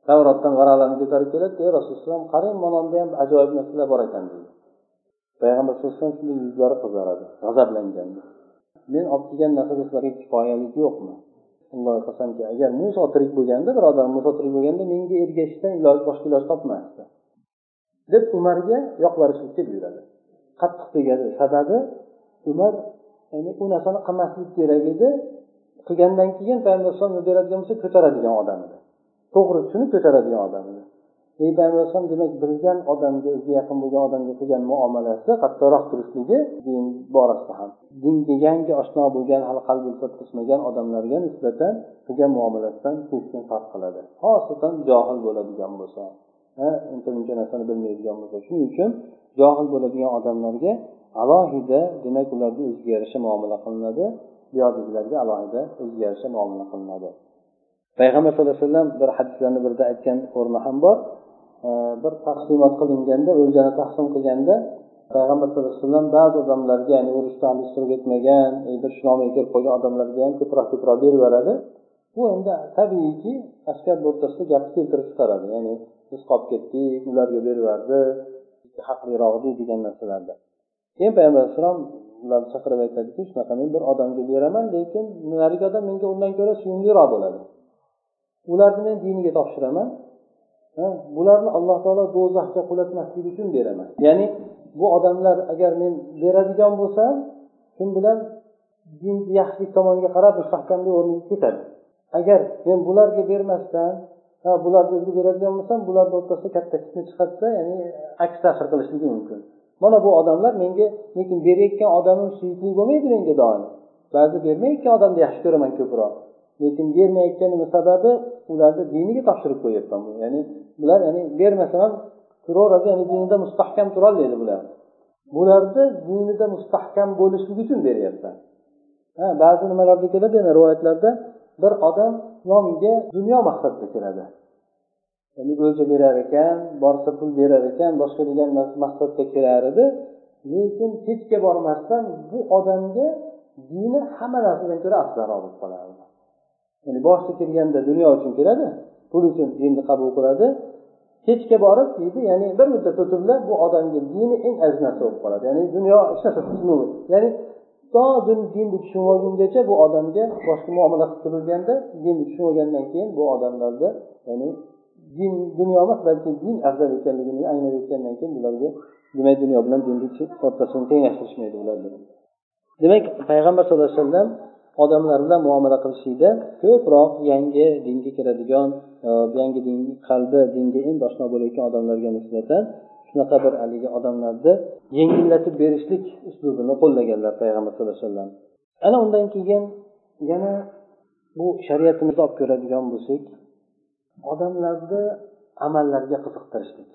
Tavrotdan 0.09 0.53
varaqlarni 0.61 0.97
ko'tarib 1.03 1.29
keladi 1.35 1.55
ey 1.65 1.71
rasululloh 1.79 2.21
qarang 2.35 2.57
mana 2.65 2.79
bunda 2.83 2.97
ham 3.03 3.11
ajoyib 3.23 3.51
narsalar 3.59 3.87
bor 3.93 4.01
ekan 4.07 4.25
deydi 4.31 4.56
payg'ambar 5.41 5.73
sallallohu 5.75 5.95
alayhi 5.95 6.03
vasallam 6.03 6.19
shunday 6.21 6.39
yuzlari 6.47 6.77
qizaradi 6.85 7.25
g'azablangan. 7.43 8.09
Men 8.95 9.05
olib 9.15 9.27
kelgan 9.31 9.53
narsada 9.59 9.83
sizlarga 9.87 10.13
kifoyalik 10.21 10.75
yo'qmi? 10.83 11.15
Alloh 11.75 11.95
qasamki 12.09 12.43
agar 12.53 12.71
muso 12.81 13.03
tirik 13.15 13.31
bo'lganda 13.39 13.71
birodar 13.79 14.07
muso 14.17 14.31
tirik 14.39 14.53
bo'lganda 14.57 14.85
menga 14.93 15.17
ergashishdan 15.25 15.73
iloj 15.79 15.99
boshqa 16.09 16.27
iloj 16.31 16.45
topmasdi 16.51 17.03
deb 18.13 18.25
umarga 18.39 18.79
yoqlarishlikka 19.05 19.63
buyuradi 19.69 20.01
qattiq 20.61 20.89
tegadi. 20.95 21.27
Sababi 21.41 21.77
umar 22.51 22.73
ya'ni 23.33 23.53
u 23.63 23.65
narsani 23.73 24.01
qilmaslik 24.07 24.51
kerak 24.57 24.85
edi. 24.93 25.09
Qilgandan 25.89 26.29
keyin 26.39 26.59
payg'ambar 26.65 26.91
alayhisalom 26.91 27.25
beradigan 27.29 27.59
bo'lsa 27.63 27.75
ko'taradigan 27.85 28.35
odam 28.43 28.59
edi. 28.67 28.79
To'g'ri 29.35 29.61
tushunib 29.67 29.89
ko'taradigan 29.95 30.41
odam 30.49 30.65
edi. 30.73 30.83
Payg'ambar 31.39 31.69
alayhisalom 31.73 32.09
demak 32.13 32.33
bilgan 32.43 32.79
odamga 32.93 33.29
o'ziga 33.37 33.55
yaqin 33.61 33.77
bo'lgan 33.83 34.03
odamga 34.09 34.35
qilgan 34.41 34.63
muomalasi 34.73 35.31
qattiqroq 35.43 35.85
turishligi 35.91 36.39
din 36.67 36.85
borasida 37.15 37.55
ham. 37.61 37.71
Dinga 38.03 38.35
yangi 38.47 38.73
oshno 38.83 39.05
bo'lgan 39.17 39.43
hali 39.49 39.61
qalbi 39.69 39.91
qismagan 40.21 40.61
odamlarga 40.69 41.19
nisbatan 41.27 41.73
qilgan 42.07 42.31
muomalasidan 42.39 42.95
keskin 43.11 43.43
farq 43.51 43.67
qiladi. 43.73 44.01
Xosatan 44.23 44.75
johil 44.89 45.19
bo'ladigan 45.27 45.73
bo'lsa 45.81 46.03
uncha 46.95 47.11
muncha 47.17 47.35
narsani 47.41 47.65
bilmaydigan 47.71 48.17
bo'lsa. 48.21 48.37
Shuning 48.47 48.65
uchun 48.71 48.91
johil 49.41 49.67
bo'ladigan 49.75 50.11
odamlarga 50.19 50.73
alohida 51.23 51.81
demak 52.05 52.29
ularga 52.37 52.63
o'ziga 52.71 52.91
yarasha 52.97 53.19
muomala 53.27 53.57
qilinadi 53.65 54.05
buyoqdagilarga 54.53 55.17
alohida 55.25 55.61
o'ziga 55.83 56.03
yarasha 56.07 56.29
muomala 56.37 56.65
qilinadi. 56.73 57.09
Payg'ambar 58.01 58.31
sallallohu 58.33 58.57
alayhi 58.57 58.67
vasallam 58.67 58.89
bir 59.01 59.11
hadislarni 59.17 59.61
birida 59.65 59.85
aytgan 59.91 60.19
o'rni 60.39 60.61
ham 60.67 60.77
bor. 60.87 60.97
Bir 62.03 62.13
taqsimot 62.27 62.73
qilinganda 62.81 63.33
o'ljani 63.43 63.73
taqsim 63.81 64.07
qilganda 64.15 64.55
payg'ambar 65.15 65.47
sallallohu 65.49 65.71
alayhi 65.71 65.83
vasallam 65.85 66.07
ba'zi 66.19 66.37
odamlarga 66.45 66.93
ya'ni 66.97 67.13
urushda 67.19 67.49
surib 67.73 67.89
ketmagan 67.93 68.53
e, 68.69 68.73
bir 68.83 68.91
shunomiga 68.99 69.33
kelib 69.37 69.51
qolgan 69.55 69.75
odamlarga 69.79 70.21
ham 70.27 70.35
ko'proq 70.41 70.67
ko'proq 70.73 70.97
beraveradi 71.05 71.55
bu 72.17 72.23
endi 72.35 72.53
tabiiyki 72.79 73.33
askar 73.73 73.97
o'rtasida 74.09 74.45
gapni 74.53 74.71
keltirib 74.77 75.07
chiqaradi. 75.11 75.47
Ya'ni 75.55 75.75
biz 76.11 76.21
qolib 76.31 76.47
ketdik 76.53 77.01
ularga 77.11 77.41
beraverdi 77.49 78.01
haqliroq 78.89 79.35
degan 79.61 79.81
narsalarda. 79.87 80.35
Keyin 80.97 81.13
payg'ambar 81.19 81.41
alayhissalom 81.43 81.79
ularni 82.25 82.49
chaqirib 82.55 82.81
aytadiki 82.87 83.23
shunaqa 83.31 83.53
men 83.61 83.69
bir 83.75 83.83
odamga 83.93 84.23
beraman 84.33 84.65
lekin 84.77 85.05
narigi 85.43 85.65
odam 85.71 85.85
menga 85.91 86.07
undan 86.15 86.33
ko'ra 86.39 86.53
suyumliroq 86.63 87.09
bo'ladi. 87.15 87.41
Ularni 88.53 88.83
men 88.89 88.97
diniga 89.05 89.33
topshiraman. 89.39 89.89
Bularni 91.17 91.51
alloh 91.59 91.79
taolo 91.85 92.05
do'zaxga 92.17 92.63
qulatmaslik 92.71 93.25
uchun 93.33 93.49
beraman. 93.57 93.89
Ya'ni 94.07 94.27
bu 94.79 94.87
odamlar 94.97 95.37
agar 95.53 95.73
men 95.83 95.93
beradigan 96.23 96.73
bo'lsam 96.81 97.15
kim 97.77 97.89
bilan 97.97 98.19
din 99.03 99.17
yaxshilik 99.39 99.71
tomonga 99.77 100.09
qarab 100.17 100.35
mustahkamlik 100.41 100.93
o'rniga 100.99 101.25
ketadi. 101.31 101.61
Agar 102.19 102.41
men 102.69 102.79
bularga 102.89 103.23
bermasdan 103.33 103.93
ha 104.45 104.51
bularni 104.65 104.95
o'ziga 104.99 105.13
beradigan 105.19 105.53
bo'lsam 105.59 105.79
bularni 105.89 106.15
o'rtasida 106.21 106.51
katta 106.57 106.77
fitna 106.83 107.03
chiqadida 107.09 107.49
ya'ni 107.59 107.77
aks 108.25 108.39
ta'sir 108.45 108.67
qilishligi 108.73 109.07
mumkin. 109.15 109.39
Mana 109.83 109.99
bu 110.05 110.11
odamlar 110.21 110.53
menga 110.63 110.87
lekin 111.17 111.39
berayotgan 111.47 111.91
odamim 111.99 112.31
suyukli 112.39 112.69
bo'lmaydi 112.79 113.07
menga 113.15 113.35
doim. 113.43 113.63
Ba'zi 114.15 114.37
bermayotgan 114.47 114.93
odamni 114.99 115.21
yaxshi 115.27 115.41
ko'raman 115.45 115.71
ko'proq. 115.79 116.13
Lekin 116.63 116.87
bermayotganimni 116.97 117.67
sababi 117.77 118.11
ularni 118.53 118.85
diniga 118.95 119.23
topshirib 119.29 119.59
qo'yyapman 119.65 120.01
ya'ni 120.23 120.41
bular 120.81 121.01
ya'ni 121.07 121.23
bermasam 121.41 121.81
ham 121.85 121.93
turaveradi 122.47 122.87
ya'ni 122.93 123.05
dinida 123.13 123.37
mustahkam 123.45 123.89
turolmaydi 123.95 124.37
bular. 124.43 124.61
Bularni 125.35 125.85
dinida 126.09 126.47
mustahkam 126.55 127.09
bo'lishligi 127.21 127.61
uchun 127.65 127.79
beryapman. 127.87 128.37
Ha 129.19 129.27
ba'zi 129.43 129.65
nimalarda 129.73 130.07
keladi 130.15 130.35
yana 130.41 130.53
rivoyatlarda 130.59 131.11
bir 131.63 131.73
odam 131.89 132.13
nomiga 132.51 132.95
dunyo 133.17 133.39
maqsadida 133.49 133.87
keladi. 133.95 134.25
Ya'ni 135.37 135.53
o'lja 135.65 135.85
berar 135.93 136.15
ekan 136.25 136.57
borsa 136.83 137.11
pul 137.19 137.31
berar 137.41 137.63
ekan 137.71 137.93
boshqa 138.03 138.23
degan 138.31 138.51
maqsadda 138.85 139.25
kelar 139.35 139.63
edi. 139.71 139.85
Lekin 140.53 140.91
kechga 141.07 141.39
bormasdan 141.47 142.05
bu 142.31 142.39
odamga 142.59 143.09
dini 143.71 144.01
hamma 144.17 144.41
narsadan 144.47 144.79
ko'ra 144.85 144.97
afzalroq 145.05 145.39
bo'lib 145.43 145.57
qolardi. 145.63 146.05
Ya'ni 146.87 147.01
boshida 147.07 147.33
kelganda 147.41 147.79
dunyo 147.91 148.09
uchun 148.17 148.33
keladi 148.39 148.67
pul 149.11 149.23
uchun 149.31 149.49
dinni 149.61 149.83
qabul 149.89 150.11
qiladi. 150.17 150.47
Kechga 151.27 151.57
borib 151.67 151.89
deydi 151.99 152.21
ya'ni 152.31 152.49
bir 152.59 152.67
muddat 152.75 152.97
o'tiblar 153.03 153.39
bu 153.49 153.55
odamga 153.67 154.01
dini 154.15 154.37
eng 154.49 154.57
aziz 154.67 154.81
narsa 154.87 155.01
bo'lib 155.05 155.21
qoladi. 155.25 155.45
Ya'ni 155.51 155.63
dunyo 155.77 155.99
hech 156.11 156.23
narsa 156.27 156.41
ya'ni 157.13 157.29
to 157.93 158.05
dinni 158.27 158.79
tushunib 158.83 159.09
olgungacha 159.13 159.61
bu 159.69 159.75
odamga 159.85 160.25
boshqa 160.49 160.71
muomala 160.77 161.05
qilib 161.09 161.23
turilganda 161.25 161.75
dinni 162.05 162.25
tushunib 162.29 162.49
olgandan 162.51 162.85
keyin 162.93 163.09
bu 163.17 163.23
odamlarda 163.35 163.89
ya'ni 164.29 164.49
din 165.19 165.33
dunyo 165.59 165.79
emas 165.85 166.01
balki 166.09 166.31
din 166.43 166.57
afzal 166.69 166.91
ekanligini 166.99 167.43
anglab 167.53 167.75
yetgandan 167.79 168.15
keyin 168.19 168.33
bularga 168.37 168.69
demak 169.17 169.37
dunyo 169.43 169.59
bilan 169.67 169.81
dinni 169.87 170.09
o'rtasini 170.47 170.85
tenglashtirishmaydi 170.91 171.57
ular 171.63 171.77
demak 172.83 173.05
payg'ambar 173.31 173.63
sallallohu 173.65 173.89
alayhi 173.91 174.01
vasallam 174.03 174.29
odamlar 174.83 175.19
bilan 175.25 175.41
muomala 175.49 175.79
qilishlikda 175.85 176.31
ko'proq 176.63 177.11
yangi 177.31 177.67
dinga 177.87 178.11
kiradigan 178.17 178.69
e, 179.09 179.11
yangi 179.41 179.61
din 179.69 179.79
qalbi 180.09 180.41
dinga 180.57 180.81
endi 180.91 181.03
oshno 181.09 181.25
bo'layotgan 181.33 181.65
odamlarga 181.71 182.11
nisbatan 182.19 182.63
shunaqa 183.09 183.37
bir 183.45 183.53
haligi 183.63 183.89
odamlarni 183.99 184.53
yengillatib 184.99 185.55
berishlik 185.63 186.05
uslubini 186.31 186.75
qo'llaganlar 186.83 187.33
payg'ambar 187.43 187.73
sallallohu 187.73 187.97
alayhi 187.97 188.09
vasallam. 188.09 188.31
Ana 188.87 188.97
undan 189.05 189.25
keyin 189.35 189.63
yana 190.31 190.53
bu 191.39 191.47
shariatimizni 191.67 192.21
olib 192.25 192.35
ko'radigan 192.41 192.85
bo'lsak 192.93 193.23
odamlarni 194.33 195.03
amallarga 195.67 196.19
qiziqtirishlik. 196.25 196.91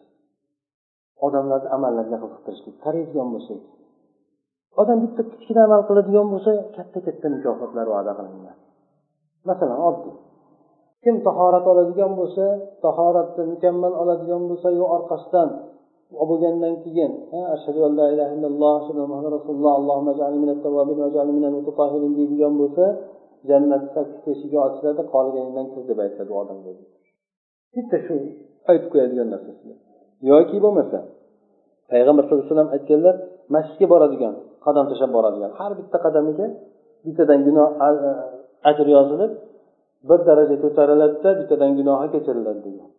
Odamlarni 1.26 1.70
amallarga 1.78 2.18
qiziqtirishlik. 2.24 2.76
Qaraydigan 2.86 3.28
bo'lsak 3.36 3.62
odam 4.82 4.98
bitta 5.04 5.22
kichkina 5.32 5.62
amal 5.68 5.82
qiladigan 5.90 6.28
bo'lsa 6.34 6.52
katta 6.76 7.00
katta 7.08 7.28
mukofotlar 7.36 7.86
va'da 7.94 8.12
qilingan. 8.18 8.58
Masalan 9.50 9.80
oddiy. 9.90 10.16
Kim 11.04 11.16
tahorat 11.28 11.66
oladigan 11.72 12.12
bo'lsa 12.20 12.46
tahoratni 12.86 13.44
mukammal 13.54 13.94
oladigan 14.02 14.44
bo'lsa 14.50 14.68
yo 14.80 14.86
orqasidan 14.96 15.50
bo'lgandan 16.30 16.74
keyin 16.84 17.12
ashhadu 17.56 17.80
an 17.88 17.94
la 18.00 18.08
ilaha 18.14 18.32
illalloh 18.38 18.84
muhammad 19.12 19.32
rasululloh 19.38 19.74
allohumma 19.80 20.14
deydigan 22.18 22.54
bo'lsa 22.62 22.86
jannat 23.50 23.84
sakkiz 23.96 24.24
eshigi 24.34 24.58
ochiladi 24.68 25.02
qolganidan 25.14 25.66
kir 25.74 25.82
deb 25.90 25.98
aytadi 26.06 26.30
u 26.34 26.36
odamga 26.44 26.72
bitta 27.76 27.98
shu 28.06 28.14
aytib 28.72 28.90
qo'yadigan 28.94 29.28
narsasi 29.34 29.68
yoki 30.32 30.58
bo'lmasa 30.66 31.00
payg'ambar 31.92 32.24
sallallohu 32.24 32.46
alayhi 32.46 32.56
vasallam 32.56 32.72
aytganlar 32.78 33.16
masjidga 33.56 33.88
boradigan 33.94 34.36
qadam 34.66 34.86
tashlab 34.92 35.12
boradigan. 35.18 35.52
Har 35.60 35.72
bitta 35.80 35.98
qadamiga 36.06 36.46
bittadan 37.06 37.40
gunoh 37.48 37.68
ajr 38.70 38.88
yozilib 38.96 39.32
bir 40.10 40.20
daraja 40.30 40.56
ko'tariladida 40.64 41.30
bittadan 41.40 41.72
gunohi 41.80 42.08
kechiriladi 42.14 42.62
degan. 42.68 42.90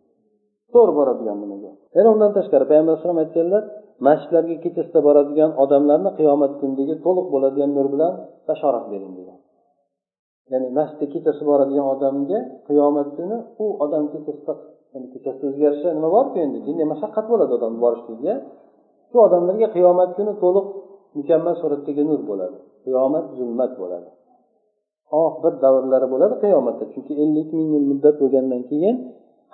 To'g'ri 0.73 0.93
boradigan 0.99 1.37
nimaga 1.43 1.71
yana 1.95 2.09
undan 2.15 2.31
tashqari 2.37 2.65
payg'ambar 2.69 2.93
alayhisalom 2.93 3.19
aytganlar 3.23 3.63
masjidlarga 4.07 4.55
kechasida 4.63 4.99
boradigan 5.07 5.51
odamlarni 5.63 6.11
qiyomat 6.19 6.51
kunidagi 6.59 6.95
to'liq 7.05 7.27
bo'ladigan 7.33 7.69
nur 7.77 7.87
bilan 7.93 8.13
bashorat 8.49 8.85
bering 8.91 9.13
degan. 9.19 9.37
Ya'ni 10.51 10.67
masjidga 10.79 11.07
kechasi 11.13 11.43
boradigan 11.49 11.85
odamga 11.93 12.39
qiyomat 12.67 13.07
kuni 13.17 13.37
u 13.63 13.65
odam 13.83 14.03
kechasida 14.13 14.53
kechasida 15.13 15.45
o'zgarishi 15.51 15.87
nima 15.97 16.09
borku 16.17 16.37
endi? 16.45 16.57
Jinday 16.67 16.85
mashaqqat 16.93 17.25
bo'ladi 17.31 17.51
odamni 17.57 17.79
borishligiga 17.85 18.35
shu 19.09 19.17
odamlarga 19.27 19.67
qiyomat 19.75 20.09
kuni 20.17 20.33
to'liq 20.43 20.67
mukammal 21.17 21.55
suratdagi 21.61 22.03
nur 22.09 22.21
bo'ladi. 22.29 22.57
Qiyomat 22.85 23.25
zulmat 23.37 23.71
bo'ladi. 23.81 24.09
Oh 25.19 25.33
bir 25.43 25.53
davrlari 25.63 26.07
bo'ladi 26.13 26.35
qiyomatda. 26.43 26.83
Chunki 26.93 27.13
ellik 27.23 27.49
ming 27.57 27.69
yil 27.75 27.85
muddat 27.91 28.15
bo'lgandan 28.21 28.61
keyin 28.69 28.95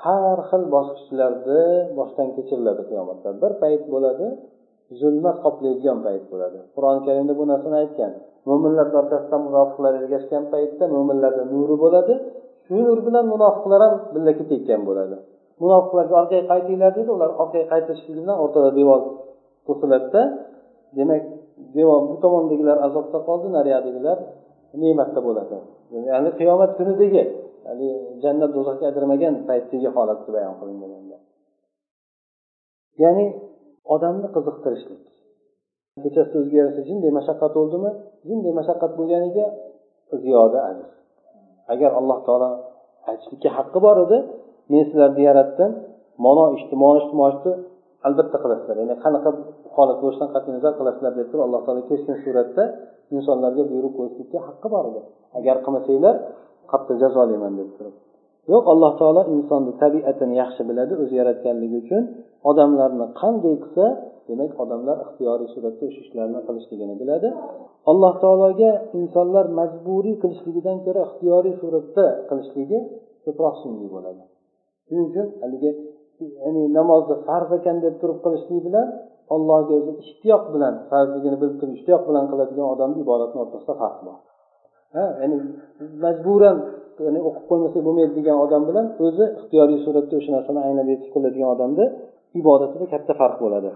har 0.04 0.40
xil 0.50 0.64
bosqichlarni 0.76 1.64
boshdan 1.98 2.28
kechiriladi 2.36 2.84
qiyomatda. 2.90 3.30
Bir 3.42 3.52
payt 3.64 3.84
bo'ladi 3.94 4.26
zulmat 5.00 5.38
qoplaydigan 5.46 5.98
payt 6.06 6.24
bo'ladi. 6.32 6.60
Qur'oni 6.76 7.02
karimda 7.08 7.34
bu 7.40 7.44
narsani 7.52 7.78
aytgan. 7.84 8.12
Mo'minlar 8.50 8.88
o'rtasida 9.00 9.38
munofiqlar 9.48 9.94
ergashgan 10.02 10.44
paytda 10.54 10.84
mo'minlarni 10.96 11.44
nuri 11.54 11.76
bo'ladi. 11.84 12.14
Shu 12.66 12.76
nur 12.88 13.00
bilan 13.08 13.26
munofiqlar 13.34 13.80
ham 13.86 13.94
birga 14.14 14.34
ketayotgan 14.40 14.82
bo'ladi. 14.90 15.16
Munofiqlarga 15.64 16.14
orqaga 16.22 16.44
qaytinglar 16.52 16.92
deydi 16.98 17.12
ular 17.18 17.30
orqaga 17.42 17.66
qaytishligi 17.74 18.22
bilan 18.24 18.38
o'rtada 18.44 18.70
devor 18.80 19.02
to'siladida. 19.68 20.22
Demak 20.98 21.24
devor 21.76 22.02
bu 22.10 22.16
tomondagilar 22.24 22.78
azobda 22.88 23.20
qoldi 23.28 23.48
nariyoqdagilar 23.58 24.18
ne'matda 24.84 25.20
bo'ladi. 25.28 25.58
Ya'ni 26.12 26.30
qiyomat 26.40 26.72
kunidagi 26.78 27.24
ya'ni 27.68 27.90
jannat 28.24 28.52
do'zaxga 28.56 28.86
ajramagan 28.92 29.36
paytdagi 29.50 29.90
holatni 29.96 30.30
bayon 30.36 30.56
qilingan 30.60 30.92
ya'ni 33.04 33.26
odamni 33.94 34.28
qiziqtirishlik. 34.36 35.02
Kechasi 36.04 36.34
o'ziga 36.40 36.58
yarasha 36.62 36.82
jinday 36.90 37.12
mashaqqat 37.20 37.52
bo'ldimi 37.60 37.92
jinday 38.30 38.54
mashaqqat 38.60 38.92
bo'lganiga 39.00 39.46
ziyoda 40.24 40.60
ajr. 40.70 40.88
Agar 41.74 41.92
alloh 42.00 42.20
taolo 42.28 42.50
aytishlikka 43.10 43.50
haqqi 43.58 43.80
bor 43.86 43.98
edi 44.06 44.18
men 44.72 44.84
sizlarni 44.90 45.22
yaratdim 45.30 45.72
mano 46.26 46.44
ishni 46.58 46.76
mana 46.84 46.98
ishni 47.02 47.16
albatta 48.08 48.38
qilasizlar. 48.44 48.76
Ya'ni 48.82 48.96
qanaqa 49.04 49.30
holat 49.76 49.98
bo'lishidan 50.04 50.30
qat'iy 50.36 50.52
nazar 50.58 50.74
qilasizlar 50.80 51.12
deb 51.20 51.28
turib 51.30 51.44
alloh 51.48 51.62
taolo 51.66 51.82
keskin 51.92 52.16
suratda 52.24 52.64
insonlarga 53.16 53.64
buyruq 53.72 53.94
qo'yishlikka 53.98 54.40
haqqi 54.48 54.68
bor 54.74 54.84
edi. 54.92 55.02
Agar 55.40 55.56
qilmasanglar 55.66 56.16
qattiq 56.72 56.98
jazolayman 57.04 57.54
deb 57.60 57.70
turib. 57.78 57.96
Yo'q 58.52 58.64
alloh 58.74 58.92
taolo 59.00 59.22
insonni 59.36 59.72
tabiatini 59.84 60.36
yaxshi 60.42 60.62
biladi 60.70 60.94
o'zi 61.02 61.14
yaratganligi 61.22 61.78
uchun 61.84 62.04
odamlarni 62.50 63.06
qanday 63.22 63.56
qilsa 63.64 63.86
demak 64.30 64.52
odamlar 64.64 64.98
ixtiyoriy 65.06 65.48
suratda 65.56 65.84
o'sha 65.90 66.00
ishlarni 66.06 66.40
qilishligini 66.48 66.96
biladi. 67.02 67.28
Alloh 67.92 68.14
taologa 68.24 68.72
insonlar 69.00 69.46
majburiy 69.60 70.16
qilishligidan 70.24 70.78
ko'ra 70.86 71.02
ixtiyoriy 71.08 71.56
suratda 71.62 72.06
qilishligi 72.30 72.80
ko'proq 73.26 73.56
sun'iy 73.64 73.90
bo'ladi. 73.96 74.22
Shuning 74.88 75.06
uchun 75.12 75.28
haligi 75.44 75.72
ya'ni 76.44 76.64
namozni 76.78 77.16
farz 77.28 77.50
ekan 77.58 77.78
deb 77.86 77.96
turib 78.02 78.20
qilishlik 78.26 78.60
bilan 78.68 78.88
allohga 79.36 79.74
o'zi 79.80 79.92
ishtiyoq 80.04 80.44
bilan 80.54 80.74
farzligini 80.90 81.38
bilib 81.42 81.58
turib 81.62 81.76
ishtiyoq 81.80 82.04
bilan 82.10 82.26
qiladigan 82.32 82.68
odamni 82.74 83.00
ibodatni 83.06 83.38
o'rtasida 83.44 83.74
farq 83.82 84.00
bor. 84.08 84.18
Ha 84.96 85.06
ya'ni 85.22 85.38
majburan 86.04 86.58
ya'ni 87.06 87.20
o'qib 87.28 87.46
qo'ymasak 87.50 87.82
bo'lmaydi 87.88 88.14
degan 88.20 88.38
odam 88.46 88.64
bilan 88.70 88.86
o'zi 89.06 89.26
ixtiyoriy 89.40 89.80
suratda 89.86 90.14
o'sha 90.20 90.32
narsani 90.38 90.60
aynab 90.68 90.88
yetib 90.94 91.10
qiladigan 91.16 91.50
odamni 91.56 91.86
ibodatida 92.42 92.86
katta 92.94 93.14
farq 93.22 93.38
bo'ladi. 93.44 93.72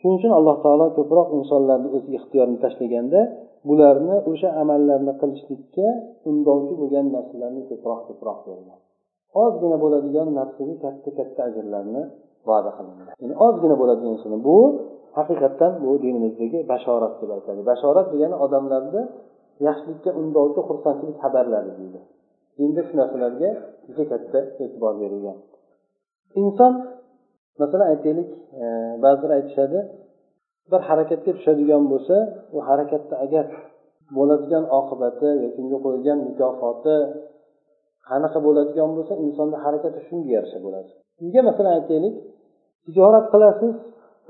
Shuning 0.00 0.16
uchun 0.20 0.32
alloh 0.38 0.56
taolo 0.64 0.86
ko'proq 0.98 1.28
insonlarni 1.38 1.88
o'z 1.96 2.04
ixtiyorini 2.18 2.58
tashlaganda 2.64 3.20
bularni 3.68 4.16
o'sha 4.30 4.48
amallarni 4.62 5.12
qilishlikka 5.20 5.86
undovchi 6.30 6.74
bo'lgan 6.80 7.06
narsalarni 7.16 7.62
ko'proq 7.70 8.00
ko'proq 8.08 8.38
bergan. 8.48 8.78
Ozgina 9.42 9.76
bo'ladigan 9.84 10.28
narsaga 10.38 10.74
katta 10.84 11.10
katta 11.18 11.40
ajrlarni 11.48 12.02
va'da 12.48 12.70
qilindi. 12.76 13.02
Ya'ni 13.22 13.34
ozgina 13.46 13.74
bo'ladigan 13.80 14.10
narsa 14.14 14.38
bu 14.48 14.58
haqiqatdan 15.18 15.72
bu 15.84 15.90
dinimizdagi 16.04 16.58
bashorat 16.72 17.14
deb 17.20 17.30
aytadi 17.36 17.60
bashorat 17.70 18.06
degani 18.12 18.36
odamlarni 18.44 19.02
yaxshilikka 19.66 20.10
undovchi 20.20 20.60
xursandchilik 20.68 21.16
xabarlari 21.24 21.72
deydi. 21.78 22.00
Dinda 22.58 22.80
shu 22.86 22.94
narsalarga 23.00 23.50
juda 23.86 24.04
katta 24.12 24.38
e'tibor 24.62 24.94
berilgan. 25.02 25.36
Inson 26.42 26.72
masalan 27.60 27.86
aytaylik 27.92 28.30
e, 28.62 28.64
ba'zilar 29.04 29.30
aytishadi 29.38 29.78
bir 30.72 30.80
harakatga 30.88 31.32
tushadigan 31.38 31.82
bo'lsa 31.92 32.16
u 32.56 32.58
harakatda 32.68 33.14
agar 33.24 33.44
bo'ladigan 34.16 34.64
oqibati 34.78 35.28
yoki 35.44 35.58
unga 35.64 35.78
qo'yilgan 35.84 36.18
mukofoti 36.28 36.96
qanaqa 38.10 38.38
bo'ladigan 38.46 38.90
bo'lsa 38.96 39.14
insonni 39.24 39.56
harakati 39.64 39.98
shunga 40.08 40.30
yarasha 40.36 40.58
bo'ladi. 40.66 40.90
Sizga 41.18 41.40
masalan 41.48 41.72
aytaylik 41.78 42.14
tijorat 42.84 43.26
qilasiz 43.32 43.72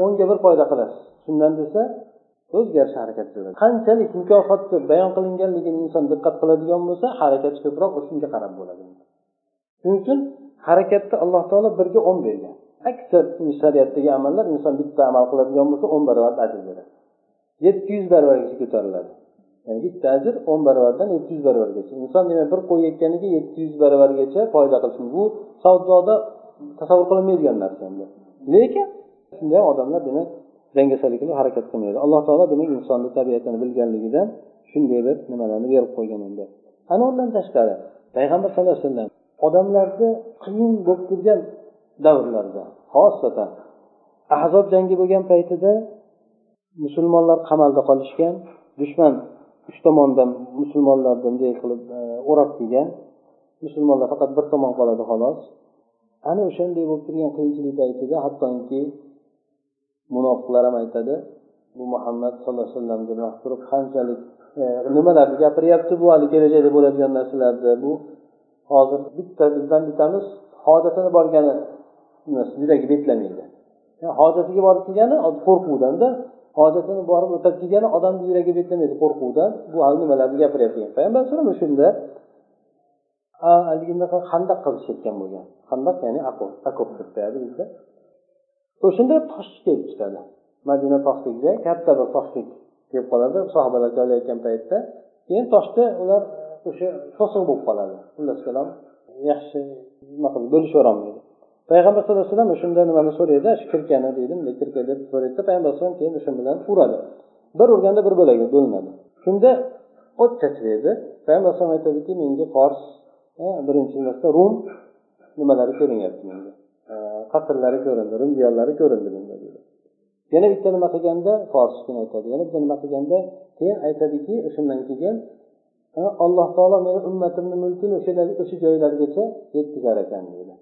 o'nga 0.04 0.24
bir 0.30 0.38
foyda 0.44 0.64
qilasiz. 0.72 1.02
Shundan 1.24 1.52
desa 1.60 1.80
o'ziga 2.56 2.76
yarasha 2.80 2.98
harakat 3.04 3.28
qiladi. 3.34 3.54
Qanchalik 3.62 4.10
mukofotni 4.20 4.78
bayon 4.90 5.10
qilinganligini 5.16 5.78
inson 5.86 6.04
diqqat 6.12 6.34
qiladigan 6.42 6.82
bo'lsa 6.88 7.06
harakati 7.20 7.58
ko'proq 7.64 7.92
o'shanga 7.98 8.28
qarab 8.34 8.52
bo'ladi. 8.60 8.82
Shuning 9.80 9.98
uchun 10.02 10.18
harakatni 10.68 11.16
alloh 11.24 11.42
taolo 11.50 11.68
birga 11.78 12.00
o'n 12.10 12.18
bergan. 12.26 12.54
Aksar 12.90 13.24
shariatdagi 13.60 14.10
amallar 14.18 14.44
inson 14.54 14.74
bitta 14.80 15.02
amal 15.10 15.24
qiladigan 15.30 15.66
bo'lsa 15.72 15.86
o'n 15.94 16.02
barobar 16.08 16.32
ajr 16.44 16.60
beradi. 16.68 16.90
Yetti 17.66 17.90
yuz 17.96 18.06
barobargacha 18.12 18.56
ko'tariladi. 18.62 19.10
Bitta 19.84 20.06
ajr 20.16 20.34
o'n 20.52 20.60
barobardan 20.68 21.08
yetti 21.16 21.30
yuz 21.34 21.42
barobargacha 21.48 21.94
inson 22.02 22.24
demak 22.30 22.46
bir 22.52 22.60
qo'y 22.70 22.82
ekkaniga 22.90 23.28
yetti 23.36 23.58
yuz 23.66 23.74
barobargacha 23.82 24.40
foyda 24.54 24.76
qilishi 24.82 25.04
bu 25.14 25.22
savdoda 25.64 26.14
tasavvur 26.80 27.06
qilinmaydigan 27.10 27.56
narsa 27.64 27.82
endi. 27.90 28.04
Lekin 28.54 28.86
shunday 29.36 29.62
odamlar 29.70 30.00
demak 30.08 30.28
dangasalik 30.76 31.18
qilib 31.22 31.36
harakat 31.40 31.64
qilmaydi. 31.70 31.98
Alloh 32.04 32.20
taolo 32.26 32.44
demak 32.52 32.68
insonni 32.78 33.08
tabiatini 33.18 33.58
bilganligidan 33.62 34.26
shunday 34.70 35.00
bir 35.06 35.16
nimalarni 35.32 35.68
berib 35.74 35.90
qo'ygan 35.96 36.20
endi. 36.28 36.44
Ana 36.92 37.02
undan 37.10 37.28
tashqari 37.36 37.74
payg'ambar 38.16 38.48
sallallohu 38.54 38.76
alayhi 38.78 38.88
vasallam 38.88 39.08
odamlarni 39.46 40.10
qiyin 40.44 40.72
bo'lib 40.86 41.04
turgan 41.10 41.40
davrlarda 42.04 42.64
xosatan 42.94 43.50
ahzob 44.36 44.66
jangi 44.72 44.94
bo'lgan 45.00 45.24
paytida 45.32 45.72
musulmonlar 46.84 47.38
qamalda 47.48 47.82
qolishgan 47.88 48.34
dushman 48.80 49.14
uch 49.68 49.78
tomondan 49.86 50.30
musulmonlarni 50.60 51.22
bunday 51.24 51.52
qilib 51.60 51.82
e, 51.98 52.00
o'rab 52.30 52.50
kelgan. 52.58 52.88
Musulmonlar 53.64 54.08
faqat 54.12 54.30
bir 54.36 54.44
tomon 54.52 54.72
qoladi 54.78 55.04
xolos. 55.10 55.38
Ana 56.30 56.42
o'shanday 56.50 56.84
bo'lib 56.90 57.04
turgan 57.06 57.30
qiyinchilik 57.36 57.74
paytida 57.80 58.16
hattoki 58.24 58.80
munofiqlar 60.16 60.62
ham 60.68 60.76
aytadi 60.82 61.14
bu 61.78 61.84
muhammad 61.94 62.34
sallallohu 62.42 62.66
alayhi 62.66 62.78
vasallam 62.78 63.00
deb 63.10 63.20
turib 63.42 63.60
qanchalik 63.70 64.20
e, 64.62 64.64
nimalarni 64.96 65.36
gapiryapti 65.44 65.94
bu 66.02 66.06
hali 66.12 66.26
kelajakda 66.32 66.70
bo'ladigan 66.76 67.12
narsalarni 67.18 67.72
bu 67.84 67.92
hozir 68.72 69.00
bitta 69.16 69.44
bizdan 69.56 69.82
bittamiz 69.88 70.24
hojatini 70.66 71.10
borgani 71.16 71.54
yuragi 72.60 72.86
betlamaydi. 72.92 73.44
Hojatiga 74.20 74.62
borib 74.66 74.82
kelgani 74.86 75.16
qo'rquvdanda 75.46 76.08
hojatini 76.58 77.02
borib 77.12 77.30
o'tab 77.36 77.54
kelgani 77.60 77.88
odamni 77.96 78.24
yuragi 78.30 78.52
betlamaydi 78.58 78.94
qo'rquvdan. 79.02 79.50
Bu 79.72 79.78
hali 79.84 79.96
nimalarni 80.02 80.36
gapiryapti? 80.42 80.76
Degan 80.80 80.92
payg'ambar 80.96 81.20
alayhisalom 81.20 81.48
o'shanda 81.54 81.86
haligida 83.68 84.06
handaq 84.32 84.58
qazishayotgan 84.66 85.14
bo'lgan? 85.22 85.44
Handaq 85.70 85.96
ya'ni 86.06 86.20
akop 86.70 86.88
deb 86.98 87.08
qo'yadi 87.14 87.38
bizda 87.44 87.64
o'shanda 88.86 89.16
tosh 89.32 89.52
kelib 89.64 89.84
chiqadi. 89.90 90.20
Madina 90.68 90.98
toshlikda 91.08 91.50
katta 91.66 91.92
bir 91.98 92.08
toshlik 92.16 92.48
kelib 92.90 93.06
qoladi. 93.12 93.38
Sahobalar 93.54 93.90
joylayotgan 93.98 94.38
paytda 94.46 94.76
keyin 95.26 95.46
toshda 95.54 95.84
ular 96.02 96.22
o'sha 96.68 96.88
to'siq 97.18 97.42
bo'lib 97.48 97.62
qoladi. 97.68 97.96
Xullas 98.14 98.40
kalom 98.46 98.68
yaxshi 99.30 99.58
nima 100.14 100.28
qilib 100.34 100.50
bo'lishaverolmaydi. 100.54 101.20
Payg'ambar 101.70 102.00
sallallohu 102.02 102.24
alayhi 102.24 102.34
vasallam 102.34 102.50
o'shanda 102.56 102.82
nimani 102.90 103.12
so'raydi? 103.18 103.50
Shu 103.60 103.66
kirkani 103.72 104.10
deydi 104.18 104.32
bunday 104.38 104.54
kirka 104.60 104.80
deb 104.90 104.98
so'raydida 105.12 105.42
payg'ambar 105.48 105.68
alayhisalom 105.70 105.96
keyin 106.00 106.14
o'sha 106.18 106.32
bilan 106.38 106.56
uradi 106.72 106.98
bir 107.58 107.68
urganda 107.74 108.00
bir 108.06 108.14
bo'lagi 108.20 108.46
bo'linadi 108.54 108.90
shunda 109.24 109.50
o't 110.22 110.32
chachiraydi. 110.42 110.90
Payg'ambar 111.26 111.48
alayhisalom 111.50 111.72
aytadiki 111.76 112.12
menga 112.22 112.46
fors 112.54 112.80
birinchi 113.66 113.96
marta 114.06 114.28
rum 114.36 114.54
nimalari 115.38 115.72
ko'rinyapti 115.80 116.24
menga. 116.30 116.52
Qasrlari 117.32 117.78
ko'rindi 117.86 118.14
rum 118.20 118.30
diyorlari 118.38 118.72
ko'rindi 118.80 119.08
menga 119.16 119.36
deydi 119.42 119.60
yana 120.34 120.46
bitta 120.52 120.68
nima 120.74 120.88
qilganda 120.94 121.32
forsni 121.52 121.92
aytadi 122.02 122.26
yana 122.32 122.42
bitta 122.46 122.58
nima 122.64 122.76
qilganda 122.82 123.18
keyin 123.58 123.78
aytadiki 123.88 124.34
o'shandan 124.48 124.80
keyin 124.88 125.16
alloh 126.24 126.48
taolo 126.56 126.76
meni 126.86 127.00
ummatimni 127.10 127.56
mulkini 127.64 127.94
o'sha 128.00 128.56
joylargacha 128.64 129.24
yetkazar 129.56 129.96
ekan 130.04 130.24
deydi 130.34 130.54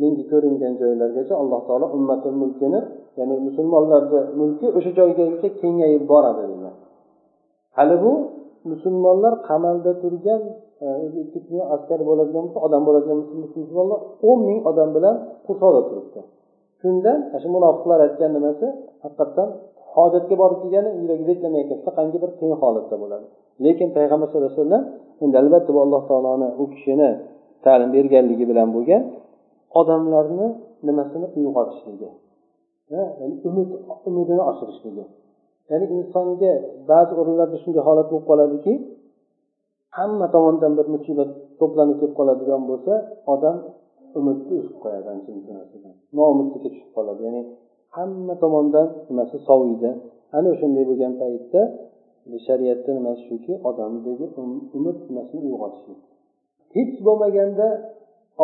menga 0.00 0.24
ko'ringan 0.30 0.72
joylargacha 0.80 1.34
alloh 1.42 1.60
taolo 1.68 1.86
ummati 1.96 2.28
mulkini 2.42 2.80
ya'ni 3.18 3.34
musulmonlarni 3.48 4.20
mulki 4.40 4.66
o'sha 4.76 4.90
joygacha 4.98 5.48
kengayib 5.60 6.02
boradi 6.12 6.42
degan. 6.50 6.74
Hali 7.76 7.96
bu 8.04 8.12
musulmonlar 8.70 9.32
qamalda 9.48 9.92
turgan 10.02 10.42
e, 10.84 10.86
ikki 11.22 11.38
million 11.44 11.66
askar 11.74 12.00
bo'ladigan 12.08 12.42
bo'lsa 12.46 12.58
odam 12.66 12.82
bo'ladigan 12.88 13.18
musulmonlar 13.44 13.98
o'n 14.28 14.38
ming 14.48 14.60
odam 14.70 14.88
bilan 14.96 15.14
qurshovda 15.46 15.80
turibdi. 15.88 16.20
Shunda 16.80 17.12
shu 17.42 17.48
munofiqlar 17.56 17.98
aytgan 18.06 18.30
nimasi? 18.36 18.66
Haqiqatdan 19.04 19.48
hojatga 19.94 20.34
borib 20.42 20.58
kelgani 20.62 20.90
yuragi 21.02 21.24
betlamayotgan 21.30 21.78
shunaqangi 21.82 22.18
bir 22.22 22.30
qiyin 22.38 22.56
holatda 22.62 22.96
bo'ladi. 23.02 23.26
Lekin 23.64 23.88
payg'ambar 23.96 24.26
sallallohu 24.28 24.50
alayhi 24.52 24.62
vasallam 24.62 24.84
endi 25.24 25.36
albatta 25.42 25.70
bu 25.76 25.80
alloh 25.86 26.02
taoloni 26.10 26.48
u 26.62 26.64
kishini 26.74 27.10
ta'lim 27.64 27.90
berganligi 27.96 28.44
bilan 28.50 28.68
bo'lgan 28.76 29.02
odamlarni 29.80 30.46
nimasini 30.86 31.26
uyg'otishligi 31.36 32.10
umid 33.48 33.70
umidini 34.08 34.42
oshirishligi. 34.50 35.04
Ya'ni 35.70 35.86
insonga 35.96 36.52
ba'zi 36.90 37.12
o'rinlarda 37.20 37.56
shunday 37.62 37.82
holat 37.88 38.06
bo'lib 38.10 38.26
qoladiki 38.30 38.72
hamma 39.98 40.26
tomondan 40.34 40.72
bir 40.78 40.86
musibat 40.94 41.30
to'planib 41.60 41.96
kelib 42.00 42.14
qoladigan 42.20 42.62
bo'lsa 42.70 42.92
odam 43.34 43.56
umidni 44.18 44.54
uzib 44.60 44.76
qo'yadi 44.82 45.08
ancha 45.14 45.30
noumidlikka 46.18 46.68
tushib 46.74 46.90
qoladi. 46.96 47.20
Ya'ni 47.28 47.42
hamma 47.96 48.34
tomondan 48.42 48.86
nimasi 49.08 49.36
soviydi? 49.48 49.90
Ana 50.36 50.48
o'shanday 50.54 50.84
bo'lgan 50.90 51.12
paytda 51.22 51.60
shariatda 52.46 52.90
nimasi 52.98 53.22
shuki 53.28 53.52
odamdagi 53.68 54.26
um-, 54.40 54.62
umid 54.76 54.96
nimasini 55.08 55.40
uyg'otishlik. 55.48 56.00
Hech 56.76 56.94
bo'lmaganda 57.06 57.66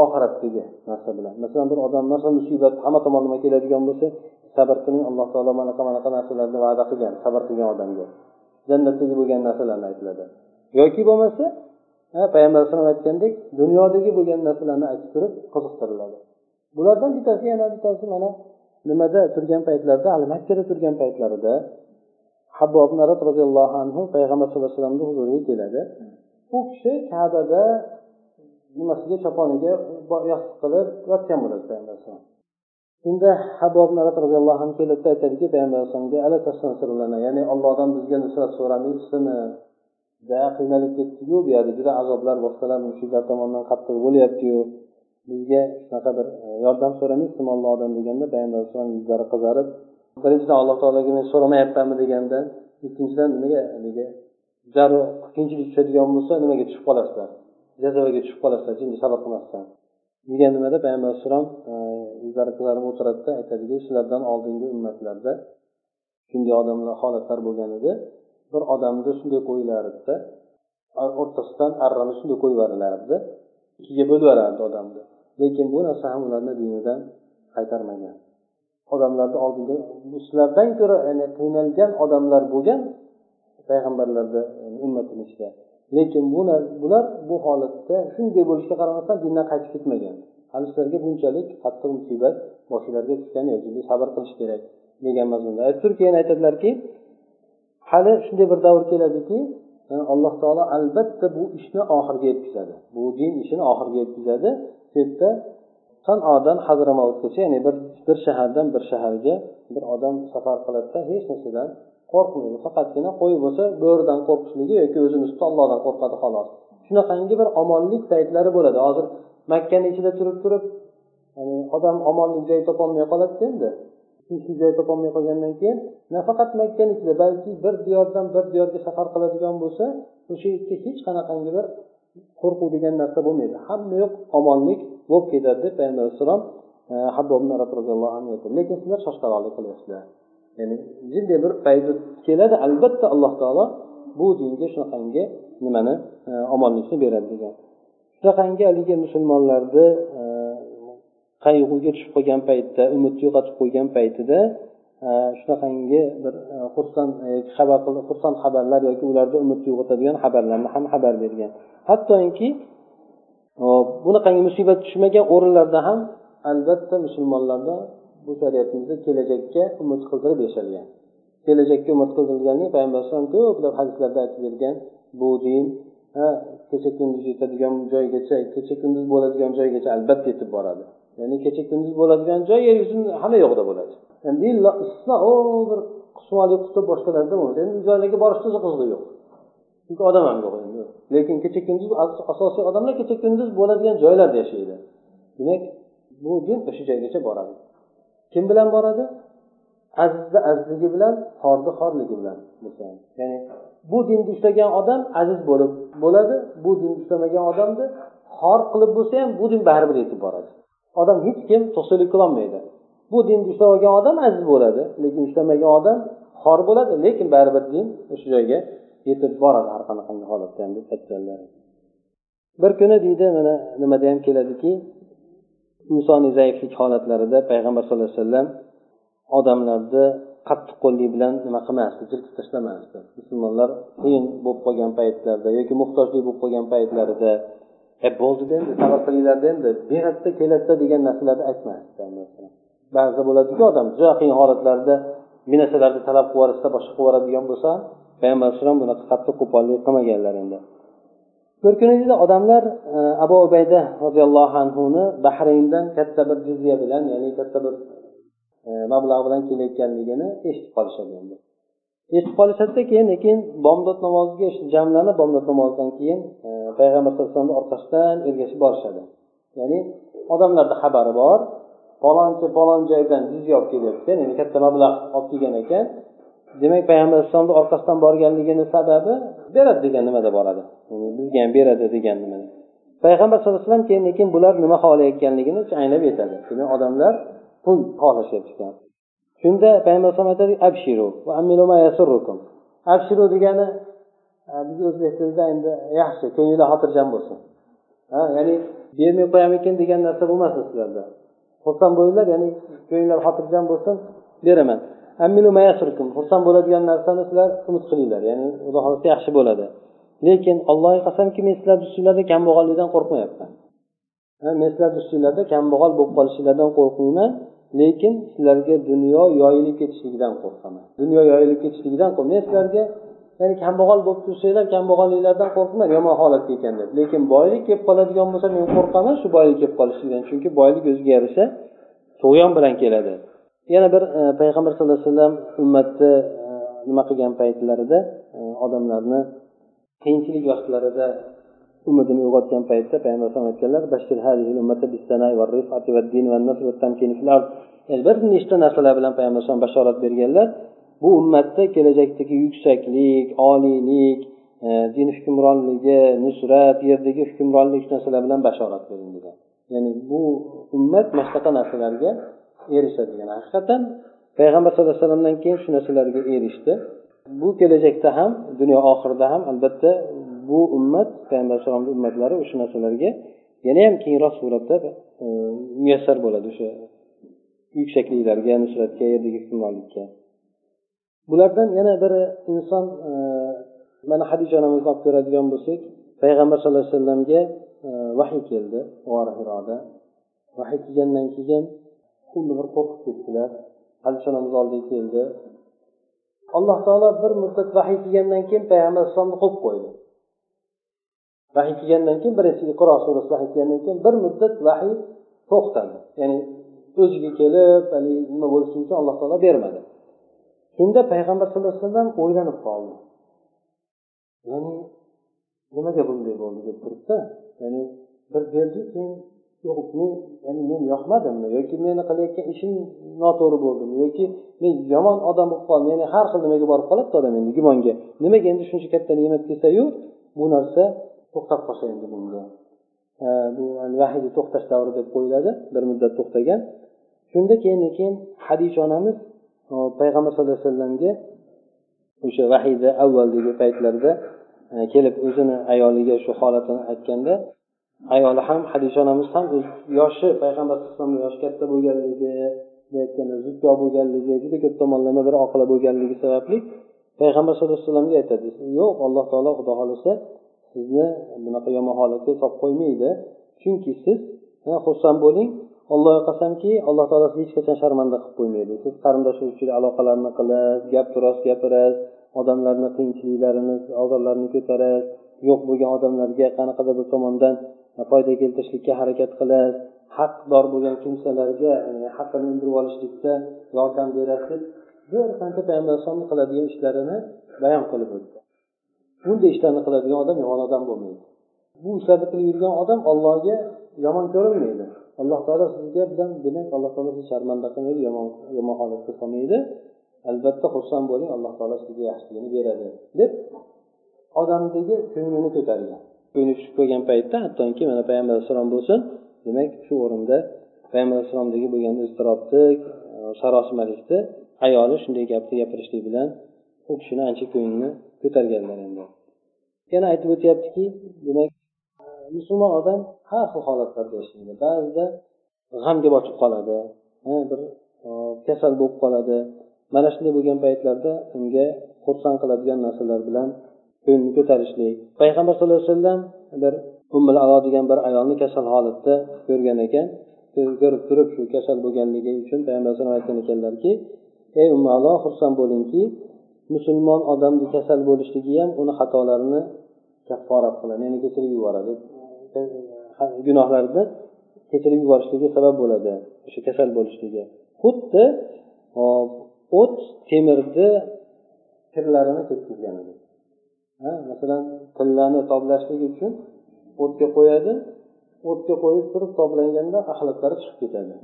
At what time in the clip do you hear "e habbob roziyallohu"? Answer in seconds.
136.92-138.14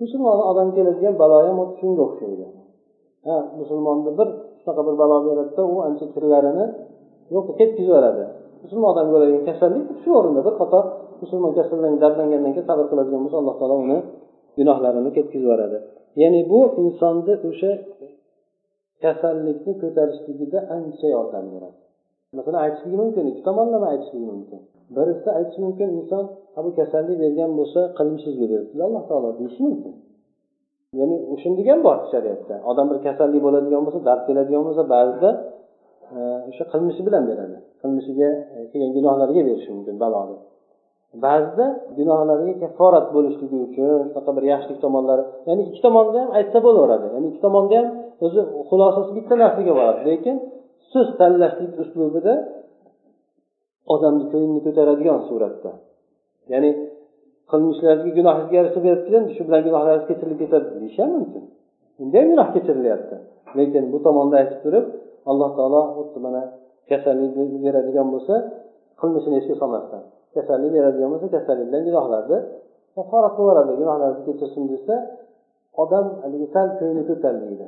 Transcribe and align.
Musulmon 0.00 0.38
odam 0.50 0.68
keladigan 0.76 1.14
balo 1.22 1.36
ham 1.46 1.58
shunga 1.78 2.02
o'xshaydi. 2.08 2.46
Ha 3.26 3.36
musulmonni 3.60 4.10
bir 4.18 4.28
shunaqa 4.60 4.82
bir 4.88 4.94
balo 5.02 5.16
beradida 5.26 5.62
u 5.74 5.76
ancha 5.88 6.06
kirlarini 6.14 6.64
yo'q 7.34 7.46
ketkazib 7.58 7.86
yuboradi 7.88 8.24
musulmon 8.64 8.88
odamga 8.94 9.12
bo'ladigan 9.14 9.44
kasallik 9.50 9.84
shu 10.02 10.10
o'rinda 10.18 10.40
bir 10.46 10.54
qator 10.60 10.84
musulmon 11.22 11.52
kasallanib 11.58 12.00
dardlangandan 12.04 12.52
keyin 12.54 12.66
sabr 12.70 12.84
qiladigan 12.90 13.20
bo'lsa 13.24 13.36
alloh 13.42 13.56
taolo 13.60 13.76
uni 13.84 13.98
gunohlarini 14.58 15.10
ketkazib 15.16 15.42
yuboradi 15.44 15.78
ya'ni 16.22 16.40
bu 16.50 16.60
insonni 16.82 17.34
o'sha 17.48 17.70
kasallikni 19.04 19.72
ko'tarishligida 19.82 20.58
ancha 20.76 21.06
yordam 21.16 21.46
beradi. 21.54 21.83
Masalan 22.38 22.60
aytishligi 22.64 22.96
mumkin 23.02 23.24
ikki 23.30 23.42
tomonlama 23.48 23.86
aytishligi 23.92 24.26
mumkin. 24.32 24.60
Birisi 24.96 25.28
aytishi 25.38 25.60
mumkin 25.66 25.88
inson 25.98 26.24
bu 26.64 26.70
kasallik 26.78 27.16
bergan 27.24 27.50
bo'lsa 27.58 27.80
qilmishingizga 27.98 28.46
beribdi 28.52 28.82
alloh 28.86 29.02
taolo 29.08 29.28
deyishi 29.38 29.60
mumkin. 29.68 29.94
Ya'ni 30.98 31.16
shunday 31.42 31.64
ham 31.70 31.80
bor 31.86 31.98
shariatda. 32.12 32.54
Odam 32.70 32.86
bir 32.90 32.98
kasallik 33.06 33.40
bo'ladigan 33.46 33.82
bo'lsa 33.86 34.00
dard 34.08 34.22
keladigan 34.28 34.62
bo'lsa 34.66 34.82
ba'zida 34.94 35.30
e, 36.16 36.18
o'sha 36.50 36.64
qilmishi 36.72 37.02
bilan 37.08 37.22
beradi. 37.30 37.56
Qilmishiga 37.82 38.28
e, 38.54 38.56
kelgan 38.70 38.90
gunohlariga 38.96 39.42
berishi 39.48 39.70
mumkin 39.76 39.96
baloni 40.04 40.36
ba'zida 41.26 41.66
gunohlariga 41.98 42.54
kafforat 42.62 43.06
bo'lishligi 43.16 43.56
uchun 43.66 43.84
shunaqa 44.12 44.30
bir 44.36 44.44
yaxshilik 44.52 44.78
tomonlari 44.84 45.24
ya'ni 45.48 45.62
ikki 45.68 45.80
tomonda 45.86 46.18
ham 46.22 46.30
aytsa 46.38 46.58
bo'laveradi. 46.66 47.06
Ya'ni 47.14 47.26
ikki 47.30 47.40
tomonda 47.46 47.74
ham 47.80 47.88
o'zi 48.24 48.40
xulosasi 48.68 49.10
bitta 49.18 49.34
narsaga 49.42 49.72
boradi. 49.78 50.00
Lekin 50.10 50.36
so'z 50.94 51.08
tanlashlik 51.20 51.72
uslubida 51.82 52.34
odamni 53.94 54.24
ko'nglini 54.32 54.60
ko'taradigan 54.66 55.20
suratda. 55.28 55.70
Ya'ni 56.52 56.70
qilmishlarga 57.50 58.10
gunohingizga 58.18 58.54
yarasha 58.60 58.80
beribdi 58.86 59.32
shu 59.36 59.42
bilan 59.46 59.60
gunohlaringiz 59.66 60.06
kechirilib 60.10 60.38
ketadi 60.42 60.66
deyish 60.74 60.98
ham 61.02 61.10
mumkin. 61.16 61.44
Unda 62.02 62.16
ham 62.20 62.26
gunoh 62.32 62.48
kechirilyapti. 62.56 63.16
Lekin 63.58 63.84
bu 63.92 63.98
tomonda 64.06 64.34
aytib 64.42 64.60
turib 64.64 64.86
alloh 65.30 65.50
taolo 65.56 65.80
xuddi 65.96 66.18
mana 66.26 66.42
kasallik 66.90 67.30
beradigan 67.64 68.08
bo'lsa 68.14 68.34
qilmishini 69.00 69.36
esga 69.40 69.54
solmasdan 69.62 70.02
kasallik 70.36 70.70
beradigan 70.76 71.08
bo'lsa 71.12 71.26
kasallik 71.36 71.66
bilan 71.68 71.82
gunohlarni 71.88 72.38
kafforat 72.96 73.32
qilib 73.36 73.46
yuboradi 73.48 73.72
gunohlarni 73.80 74.22
kechirsin 74.28 74.64
desa 74.72 74.94
odam 75.82 76.06
haligi 76.22 76.46
sal 76.54 76.66
ko'ngli 76.78 77.02
ko'tarilmaydi. 77.10 77.66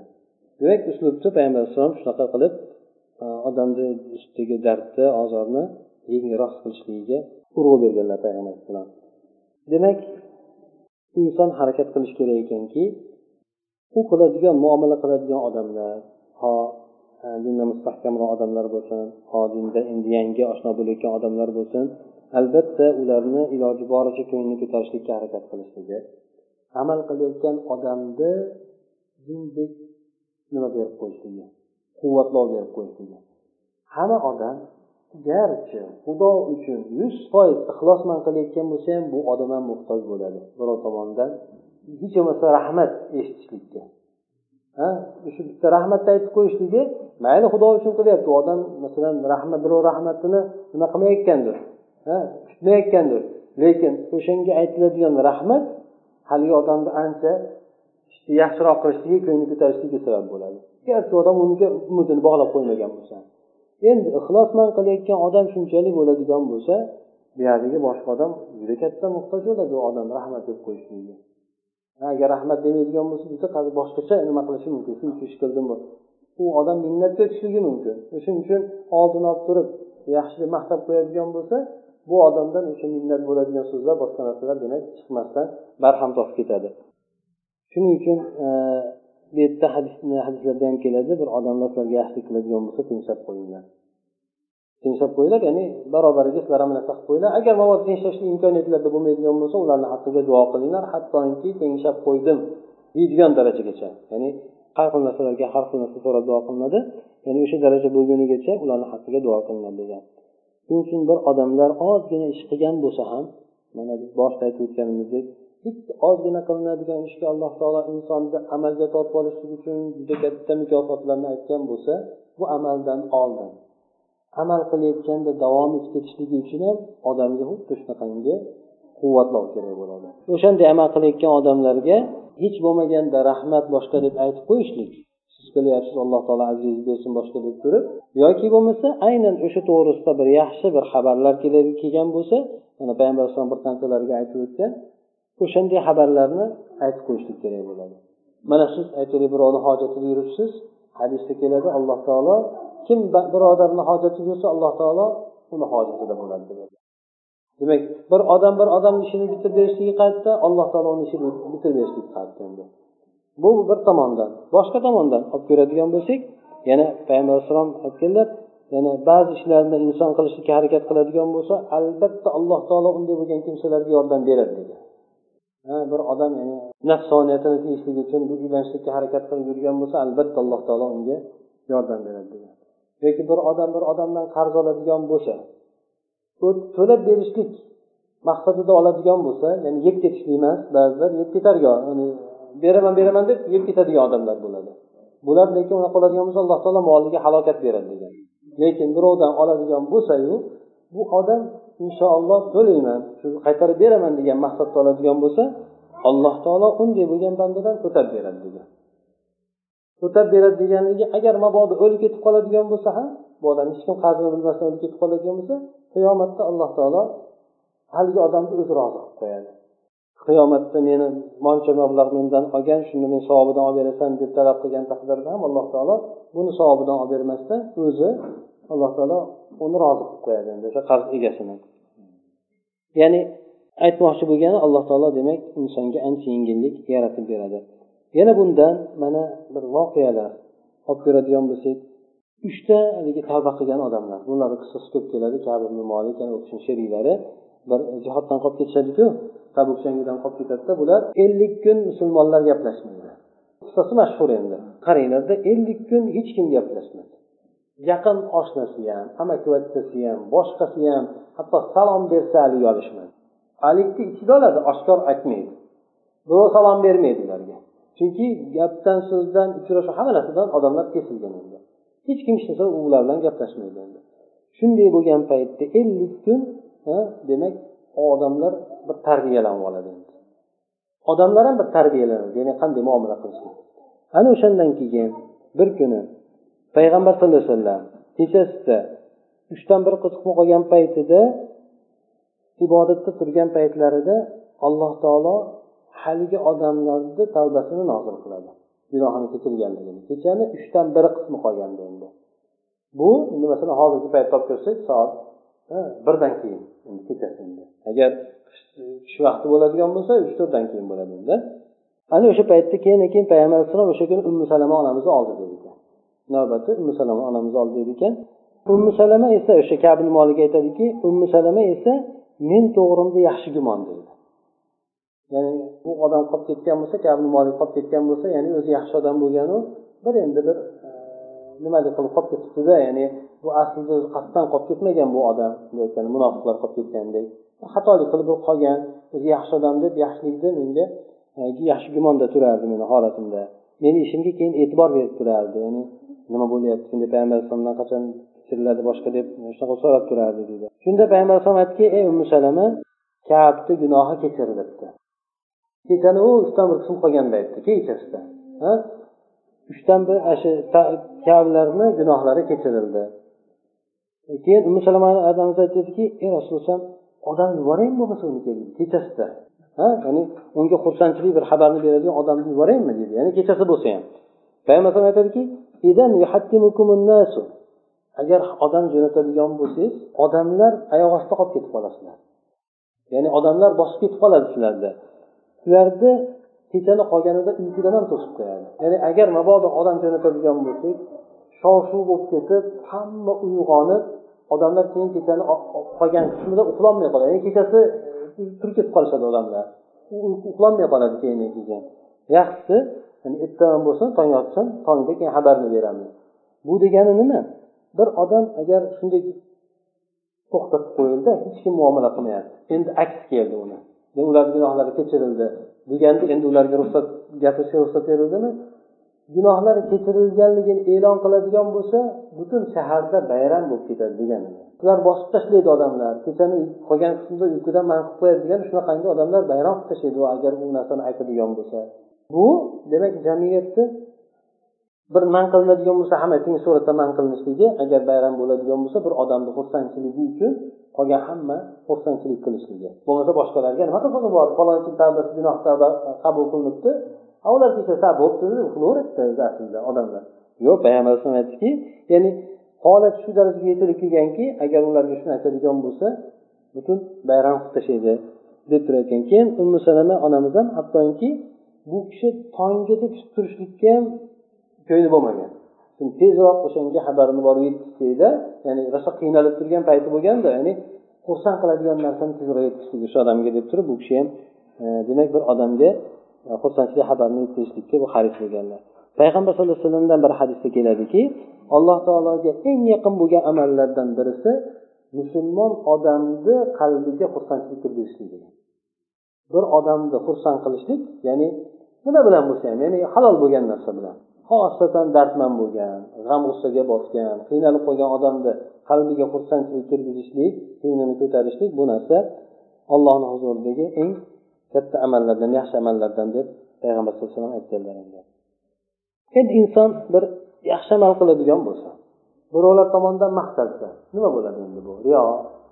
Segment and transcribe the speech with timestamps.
[0.60, 2.52] Demak uslubda payg'ambar alayhissalom shunaqa qilib
[3.48, 5.62] odamni ustidagi dardni ozorni
[6.12, 7.18] yengilroq qilishligiga
[7.58, 8.88] urg'u berganlar payg'ambar alayhissalom
[9.72, 9.98] demak
[11.22, 12.84] inson harakat qilish kerak ekanki
[13.98, 15.96] u qiladigan muomala qiladigan odamlar
[16.40, 16.52] ho
[17.26, 19.00] e, dinda mustahkamroq odamlar bo'lsin
[19.30, 21.84] ho dinda endi yangi oshno bo'layotgan odamlar bo'lsin
[22.38, 25.98] albatta ularni iloji boricha ko'nglini ko'tarishlikka harakat qilishligi.
[26.82, 28.32] Amal qilayotgan odamni
[29.26, 29.72] dindek
[30.52, 31.46] nima berib qo'yishligi
[32.00, 33.18] quvvatlov berib qo'yishligi
[33.96, 34.56] hamma odam?
[35.28, 40.40] Garchi xudo uchun yuz foiz ixlosman qilayotgan bo'lsa ham bu odam ham muhtoj bo'ladi.
[40.58, 41.30] Birov tomonidan
[42.00, 43.82] hech bo'lmasa rahmat eshitishlikka.
[44.78, 44.88] Ha?
[45.34, 46.82] Shu bitta rahmatni aytib qo'yishligi
[47.24, 48.26] mayli xudo uchun qilyapti.
[48.32, 50.40] U odam masalan rahmat birov rahmatini
[50.72, 51.56] nima qilmayotgandir?
[52.08, 52.18] Ha?
[52.48, 53.22] Kutmayotgandir.
[53.62, 55.62] Lekin o'shanga aytiladigan rahmat
[56.30, 57.32] haligi odamni ancha
[58.40, 60.58] yaxshiroq qilishligi ko'ngli ko'tarishligiga sabab bo'ladi.
[60.88, 63.16] Garchi odam unga umidini bog'lab qo'ymagan bo'lsa
[63.90, 66.74] endi ixlosman qilayotgan odam shunchalik bo'ladigan bo'lsa
[67.38, 71.16] buyog'iga boshqa odam juda katta muhtoj bo'ladi u odam rahmat deb qo'yishligiga
[72.10, 75.66] agar rahmat demaydigan bo'lsa juda boshqacha nima qilishi mumkin shuncha ish qildim
[76.42, 77.96] u odam minnatga tushishligi mumkin.
[78.24, 78.62] Shuning uchun
[78.98, 79.68] oldini olib turib
[80.16, 81.56] yaxshi deb maqtab qo'yadigan bo'lsa
[82.08, 85.46] bu odamdan o'sha minnat bo'ladigan so'zlar boshqa narsalar demak chiqmasdan
[85.82, 86.68] barham topib ketadi.
[87.72, 88.46] Shuning uchun e,
[89.34, 89.66] bu yerda
[90.26, 91.12] hadislarda ham keladi.
[91.20, 93.62] Bir odamlar sizlarga yaxshilik qiladigan bo'lsa tinglab qo'yinglar.
[94.82, 97.32] Tinglab qo'yinglar ya'ni barobariga sizlar ham narsa qilib qo'yinglar.
[97.38, 100.84] Agar mabodo tenglashlik imkoniyatlarda bo'lmaydigan bo'lsa ularni haqqiga duo qilinglar.
[100.92, 102.38] Hattoki tinglab qo'ydim
[102.96, 103.88] deydigan darajagacha.
[104.12, 104.28] Ya'ni
[104.78, 106.78] har xil narsalarga har xil narsa so'rab duo qilinadi.
[107.26, 110.02] Ya'ni o'sha daraja bo'lgunigacha ularni haqqiga duo qilinglar degan.
[110.64, 113.24] Shuning uchun bir odamlar ozgina ish qilgan bo'lsa ham
[113.76, 115.24] mana biz boshida aytib o'tganimizdek
[115.66, 121.62] bitta ozgina qilinadigan ishga alloh taolo insonni amalga tortib olishlik uchun juda katta mukofotlarni aytgan
[121.70, 121.92] bo'lsa
[122.38, 123.50] bu amaldan oldin.
[124.42, 126.78] Amal qilayotganda davom etib ketishligi uchun ham
[127.10, 128.34] odamga xuddi shunaqangi
[129.00, 130.08] quvvatlov kerak bo'ladi.
[130.34, 131.96] O'shanday amal qilayotgan odamlarga
[132.42, 134.92] hech bo'lmaganda rahmat boshqa deb aytib qo'yishlik.
[135.34, 137.84] Siz qilyapsiz alloh taolo aziz bersin boshqa deb turib.
[138.22, 141.34] Yoki bo'lmasa aynan o'sha to'g'risida bir yaxshi bir xabarlar
[141.80, 142.36] kelgan bo'lsa
[142.78, 144.70] mana payg'ambar alayhisalom bir qanchalarga aytib o'tgan
[145.44, 146.46] o'shanday xabarlarni
[146.84, 147.96] aytib qo'yishlik kerak bo'ladi.
[148.50, 150.50] Mana siz aytaylik birovni hojatida yuribsiz
[151.00, 152.36] hadisda keladi alloh taolo
[152.86, 152.98] kim
[153.34, 155.06] birodarni hojatida yursa alloh taolo
[155.54, 156.72] uni hojatida bo'ladi demak.
[158.10, 162.40] Bir odam bir odamni ishini bitirib berishligi qayerda alloh taolo uni ishini bitirib berishlik qayerda
[162.48, 162.64] endi.
[163.42, 164.30] Bu bir tomondan.
[164.56, 166.20] Boshqa tomondan olib ko'radigan bo'lsak
[166.70, 168.26] yana payg'ambar alayhissalom aytganlar
[168.74, 174.20] yana ba'zi ishlarni inson qilishlikka harakat qiladigan bo'lsa albatta alloh taolo unday bo'lgan kimsalarga yordam
[174.28, 174.80] beradi degan.
[175.92, 176.56] Bir odam ya'ni
[176.90, 181.16] nafsoniyatini tiyishlik uchun bu uylanishlikka harakat qilib yurgan bo'lsa albatta alloh taolo unga
[181.72, 182.54] yordam beradi degan.
[183.04, 185.34] Yoki bir odam bir odamdan qarz oladigan bo'lsa
[186.76, 187.50] to'lab berishlik
[188.28, 191.98] maqsadida oladigan bo'lsa ya'ni yeb ketishlik emas ba'zilar yeb ketarkan
[192.62, 194.70] beraman beraman deb yeb ketadigan odamlar bo'ladi.
[195.26, 198.12] Bular lekin unaqa qiladigan bo'lsa alloh taolo moliga halokat beradi degan.
[198.62, 200.34] Lekin birovdan oladigan bo'lsayu
[200.94, 201.40] bu odam
[201.84, 205.42] inshaalloh to'layman shu qaytarib beraman degan maqsadda oladigan bo'lsa
[206.08, 208.66] alloh taolo unday bo'lgan bandadan o'tab beradi degan
[210.06, 213.08] o'tab beradi deganligi agar mabodo o'lib ketib qoladigan bo'lsa ham
[213.40, 215.56] bu odam hech kim qadrini bilmasdan o'lib ketib qoladigan bo'lsa
[215.94, 217.02] qiyomatda alloh taolo
[217.96, 219.50] haligi odamni o'zi rozi qilib qo'yadi.
[220.26, 221.06] Qiyomatda meni
[221.46, 225.64] moncha mablag' mendan olgan shuni men savobidan olib berasan deb talab qilgan taqdirda ham alloh
[225.74, 225.96] taolo
[226.36, 228.10] buni savobidan olib bermasdan o'zi
[228.72, 229.18] alloh taolo
[229.64, 231.56] uni rozi qilib qo'yadi o'sha qarz egasini.
[233.00, 233.20] Ya'ni
[233.84, 237.58] aytmoqchi bo'lgani alloh taolo demak insonga ancha yengillik yaratib beradi.
[238.18, 239.22] Yana bundan mana
[239.54, 240.30] bir voqealar
[240.90, 241.76] olib ko'radigan bo'lsak
[242.48, 244.20] uchta haligi tavba qilgan odamlar.
[244.28, 245.36] Bularni qissasi ko'p keladi.
[245.46, 247.14] Kabi molik u kishini sheriklari
[247.70, 249.06] bir jihoddan qolib ketishadiku.
[249.56, 253.10] Tabuk jangidan qolib ketadida bular ellik kun musulmonlar gaplashmaydi.
[253.64, 254.56] Qissasi mashhur endi.
[254.86, 257.14] Qaranglarda ellik kun hech kim gaplashmadi.
[257.90, 261.04] Yaqin oshnasi ham amakivachchasi ham boshqasi ham
[261.38, 263.15] hatto salom bersa haligi olishmadi
[263.64, 265.52] haligi ichida oladi oshkor aytmaydi.
[266.28, 267.56] Duo salom bermaydi ularga.
[267.98, 268.26] Chunki
[268.56, 271.58] gapdan so'zdan uchrashuv hamma narsadan odamlar kesilgan endi.
[272.06, 274.00] Hech kim hech narsa ular bilan gaplashmaydi endi.
[274.58, 276.40] Shunday bo'lgan paytda ellik kun
[277.28, 277.54] demak
[278.10, 278.52] odamlar
[278.86, 279.90] bir tarbiyalanib oladi
[281.12, 283.52] odamlar ham bir tarbiyalanadi ya'ni qanday muomala qilishni.
[284.18, 285.10] Ana o'shandan keyin
[285.58, 286.00] bir kuni
[286.76, 287.82] payg'ambar sallallohu alayhi vasallam
[288.18, 288.78] kechasida
[289.54, 291.20] uchdan bir chiqib qolgan paytida
[292.64, 294.16] ibodatda turgan paytlarida
[294.66, 295.34] alloh taolo
[296.02, 298.50] haligi odamlarni tavbasini nozil qiladi.
[298.92, 300.00] Gunohini kechirganligini.
[300.08, 302.08] Kechani uchdan biri qismi qolganda endi.
[302.98, 305.12] Bu endi masalan hozirgi paytda olib ko'rsak soat
[306.06, 307.62] birdan keyin endi kechasi endi.
[307.90, 308.10] Agar
[309.04, 311.34] tush vaqti bo'ladigan bo'lsa uch to'rtdan keyin bo'ladi endi.
[312.14, 315.76] Ana o'sha paytda keyin keyin payg'ambar alayhissalom o'sha kuni ummu salama onamizni oldida ekan.
[316.34, 318.12] Navbatda ummu salama onamizni oldida ekan.
[318.74, 321.92] Ummu salama esa o'sha kabni moliga aytadiki ummu salama esa
[322.50, 324.12] men to'g'rimda yaxshi gumon deydi.
[325.34, 325.52] Ya'ni
[325.84, 329.56] bu odam qolib ketgan bo'lsa kabni molik qolib ketgan bo'lsa ya'ni o'zi yaxshi odam bo'lganu
[330.04, 330.56] bir endi bir
[330.88, 330.90] e,
[331.64, 333.06] nimalik qilib qolib ketibdida ya'ni
[333.42, 335.52] bu aslida o'zi qasddan qolib ketmagan bu odam
[335.84, 337.26] aytgani munofiqlar qolib ketgandek.
[337.74, 338.78] Xatolik qilib qolgan
[339.14, 340.84] o'zi yaxshi odam deb yaxshilikni menga
[341.38, 343.42] e, yaxshi gumonda turardi meni holatimda.
[343.84, 345.56] Meni ishimga keyin e'tibor berib turardi.
[345.64, 345.82] Ya'ni
[346.32, 348.02] nima bo'lyapti deb payg'ambar alayhisalomdan qachon
[348.46, 349.26] kechiriladi boshqa deb
[349.56, 352.66] shunaqa so'rab turardi deydi shunda payg'ambar alayhisalom aytdiki ey ummu salama
[353.28, 354.86] kabni gunohi kechirilibdi
[355.88, 358.20] kechani u uchdan bir qism qolganda aytdi kechasida
[359.72, 360.50] uchdan bir ana shu
[361.26, 363.02] kablarni gunohlari kechirildi.
[364.44, 366.80] Keyin umi salama adamiz aytdiki ey rasululloh
[367.30, 368.40] odam yuboraymi bo'lmasa uni
[368.78, 369.26] kechasida?
[369.78, 369.88] Ha?
[370.04, 370.22] Ya'ni
[370.58, 374.04] unga xursandchilik bir xabarni beradigan odamni yuboraymi deydi ya'ni kechasi bo'lsa ham.
[374.66, 375.42] Payg'ambar alayhisalom aytadiki
[378.20, 379.94] agar odam jo'natadigan bo'lsangiz
[380.24, 382.16] odamlar oyoq ostida qolib ketib qolasizlar.
[383.14, 384.90] Ya'ni odamlar bosib ketib qoladi sizlarni
[385.60, 386.12] sizlarni
[386.72, 388.66] kechani qolganida uyqudan ham to'sib qo'yadi.
[388.82, 390.96] Ya'ni agar mabodo odam jo'natadigan bo'lsak
[391.60, 394.02] shov shuv bo'lib ketib hamma uyg'onib
[394.54, 395.44] odamlar keyin kechani
[395.98, 397.28] qolgan qismida uxlolmay qoladi.
[397.30, 397.78] Ya'ni kechasi
[398.40, 399.64] e, turib ketib qolishadi odamlar.
[400.50, 401.82] Uxlolmay qoladi keyin keyin.
[402.36, 402.76] Yaxshisi
[403.44, 406.10] ertadan bo'lsin tong otsin tongda keyin xabarni beramiz
[406.66, 407.40] bu degani nima?
[407.98, 409.22] Bir odam agar shunday
[410.52, 412.54] to'xtatib qo'yildi hech kim muomala qilmayapti.
[412.74, 413.78] Endi aks keldi uni.
[414.30, 415.46] Ularni gunohlari kechirildi
[415.90, 417.06] deganda endi ularga ruxsat
[417.42, 418.50] gapirishga ruxsat berildimi?
[419.36, 421.98] Gunohlari kechirilganligini e'lon qiladigan bo'lsa
[422.38, 424.50] butun shaharda bayram bo'lib ketadi degani
[424.82, 426.14] ular bosib tashlaydi odamlar.
[426.26, 430.18] Kechani qolgan qismida uyqudan man qilib qo'yadi degan shunaqangi odamlar bayram qilib tashlaydi.
[430.34, 431.78] Agar bu narsani aytadigan bo'lsa.
[432.34, 432.46] Bu
[432.92, 433.84] demak jamiyatni
[435.14, 439.50] bir man qilinadigan bo'lsa hamma teng suratda man qilinishligi agar bayram bo'ladigan bo'lsa bir odamni
[439.58, 440.52] xursandchiligi uchun
[440.96, 441.56] qolgan hamma
[441.88, 442.88] xursandchilik qilishligi.
[443.06, 444.48] Bo'lmasa boshqalarga nima qilsig'i bor?
[444.58, 445.88] Falonchi tavbasi gunoh tavba
[446.24, 446.90] qabul qilinibdi.
[447.54, 450.22] Ular kecha bo'libdi qilaveradida aslida odamlar.
[450.66, 451.70] Yo'q payg'ambar alayhisalom aytdiki
[452.12, 452.30] ya'ni
[452.84, 456.06] holat shu darajaga yetilib kelganki agar ularga shuni aytadigan bo'lsa
[456.76, 456.98] butun
[457.28, 458.14] bayram qilib tashlaydi
[458.70, 459.20] deb ekan.
[459.30, 461.30] keyin ummu salama onamiz ham hattoki
[461.90, 464.04] bu kishi tonggacha kutib turishlikka ham
[464.88, 465.50] ko'ngli bo'lmagan.
[466.20, 468.28] Tezroq o'shanga xabarini borib yetkazsakda
[468.66, 470.72] ya'ni rosa qiynalib turgan payti bo'lganda ya'ni
[471.26, 474.28] xursand qiladigan narsani tezroq yetkazishlik o'sha odamga deb turib bu kishi ham
[474.82, 475.90] e, demak bir odamga
[476.48, 478.80] e, xursandchilik xabarini yetkazishlikka bu haris bo'lganlar.
[479.20, 481.22] Payg'ambar sallallohu alayhi vasallamdan bir hadisda keladiki
[481.76, 484.52] alloh taologa eng yaqin bo'lgan amallardan birisi
[485.18, 488.30] musulmon odamni qalbiga xursandchilik kirgizishlik
[489.52, 491.48] bir odamni xursand qilishlik ya'ni
[492.06, 494.16] nima bilan bo'lsa ham ya'ni halol bo'lgan narsa bilan.
[494.48, 498.52] Xosatan dardman bo'lgan g'am g'ussaga botgan qiynalib qolgan odamni
[498.88, 502.16] qalbiga xursandchilik kirgizishlik ko'nglini ko'tarishlik bu narsa
[502.94, 504.10] ollohni huzuridagi eng
[504.72, 506.46] katta amallardan yaxshi amallardan deb
[506.82, 508.20] payg'ambar sallallohu alayhi vasallam aytganlar endi.
[509.60, 510.24] Inson bir
[510.72, 511.90] yaxshi amal qiladigan bo'lsa
[512.54, 514.92] birovlar tomonidan maqtalsa nima bo'ladi endi bu?
[515.06, 515.22] Riyo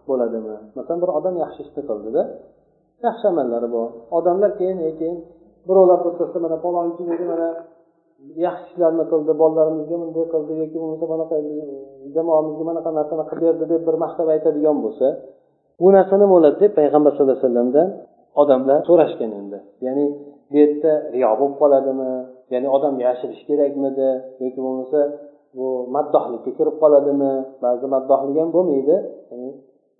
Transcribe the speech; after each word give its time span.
bo'ladimi? 0.08 0.56
Masalan 0.76 0.98
bir 1.04 1.10
odam 1.18 1.34
yaxshi 1.44 1.60
ishni 1.66 1.82
qildida 1.88 2.22
yaxshi 3.06 3.24
amallari 3.32 3.68
bor. 3.76 3.88
Odamlar 4.18 4.50
keyin 4.58 4.78
keyin 5.00 5.18
birovlar 5.68 5.98
ko'rsatsa 6.04 6.36
mana 6.44 6.56
palonchi 6.64 7.02
dedi 7.10 7.24
mana 7.32 7.48
yaxshi 8.46 8.66
ishlarni 8.70 9.04
qildi 9.12 9.32
bolalarimizga 9.42 9.96
bunday 10.02 10.26
qildi 10.34 10.52
yoki 10.62 10.76
bo'lmasa 10.82 11.04
bunaqa 11.12 11.36
e, 11.40 11.66
jamoamizga 12.14 12.64
manaqa 12.70 12.90
narsani 12.98 13.24
qilib 13.30 13.44
berdi 13.46 13.64
deb 13.72 13.82
bir 13.88 13.96
maqtab 14.04 14.26
aytadigan 14.34 14.76
bo'lsa 14.84 15.06
bu 15.82 15.88
narsa 15.96 16.14
nima 16.20 16.32
bo'ladi 16.34 16.56
deb 16.62 16.72
payg'ambar 16.78 17.10
sallallohu 17.12 17.36
alayhi 17.36 17.46
vasallamdan 17.48 17.88
odamlar 18.42 18.78
so'rashgan 18.88 19.30
endi 19.40 19.58
ya'ni 19.86 20.04
bu 20.50 20.54
yerda 20.62 20.92
riyo 21.14 21.30
bo'lib 21.40 21.56
qoladimi? 21.62 22.12
Ya'ni 22.52 22.68
odam 22.76 22.94
yashirish 23.06 23.42
kerakmidi? 23.48 24.08
Yoki 24.42 24.60
bo'lmasa 24.66 25.00
bu 25.56 25.66
maddohlikka 25.96 26.50
kirib 26.58 26.76
qoladimi? 26.82 27.32
Ba'zi 27.64 27.86
maddohlik 27.94 28.36
ham 28.42 28.50
bo'lmaydi. 28.56 28.96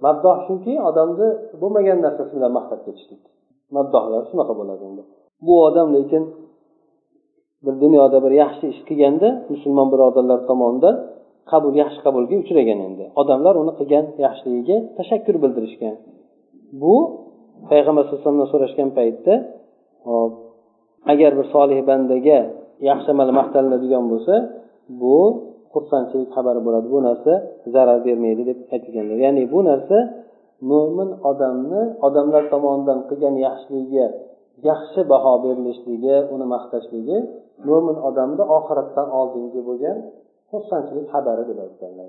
Maddoh 0.05 0.37
shuki 0.47 0.75
odamni 0.89 1.29
bo'lmagan 1.63 1.99
narsasi 2.07 2.33
bilan 2.37 2.53
maqtab 2.59 2.81
ketishlik. 2.87 3.23
Maddohlar 3.77 4.21
shunaqa 4.31 4.55
bo'ladi 4.61 4.83
endi 4.91 5.03
bu 5.47 5.55
odam 5.69 5.89
lekin 5.97 6.23
bir 7.65 7.75
dunyoda 7.85 8.19
bir 8.25 8.33
yaxshi 8.43 8.65
ish 8.73 8.81
qilganda 8.89 9.29
musulmon 9.53 9.89
birodarlar 9.93 10.41
tomonidan 10.51 10.97
qabul 11.51 11.73
yaxshi 11.83 12.01
qabulga 12.07 12.35
uchragan 12.43 12.79
endi. 12.89 13.05
Odamlar 13.21 13.55
uni 13.63 13.73
qilgan 13.79 14.05
yaxshiligiga 14.27 14.77
tashakkur 14.99 15.37
bildirishgan. 15.43 15.95
Bu 16.83 16.95
payg'ambar 17.71 18.03
alayhi 18.03 18.17
vasallamdan 18.17 18.49
so'rashgan 18.53 18.89
paytda 18.99 19.35
hop 20.09 20.33
agar 21.13 21.31
bir 21.39 21.47
solih 21.55 21.79
bandaga 21.91 22.39
yaxshi 22.91 23.09
amal 23.15 23.29
maqtalinadigan 23.41 24.05
bo'lsa 24.13 24.35
bu 25.03 25.19
xursandchilik 25.73 26.31
xabari 26.37 26.61
bo'ladi. 26.67 26.87
Bu 26.95 26.99
narsa 27.09 27.33
zarar 27.75 27.99
bermaydi 28.07 28.43
deb 28.51 28.59
aytganlar. 28.75 29.17
Ya'ni 29.27 29.43
bu 29.53 29.61
narsa 29.71 29.97
mo'min 30.71 31.11
odamni 31.31 31.83
odamlar 32.07 32.43
tomonidan 32.53 32.99
qilgan 33.09 33.35
yaxshiligiga 33.47 34.07
yaxshi 34.71 35.01
baho 35.13 35.33
berilishligi 35.45 36.17
uni 36.35 36.47
maqtashligi 36.55 37.19
mo'min 37.69 37.97
odamni 38.09 38.45
oxiratdan 38.59 39.09
oldingi 39.21 39.61
bo'lgan 39.69 39.97
xursandchilik 40.51 41.07
xabari 41.15 41.43
deb 41.51 41.59
aytganlar. 41.67 42.09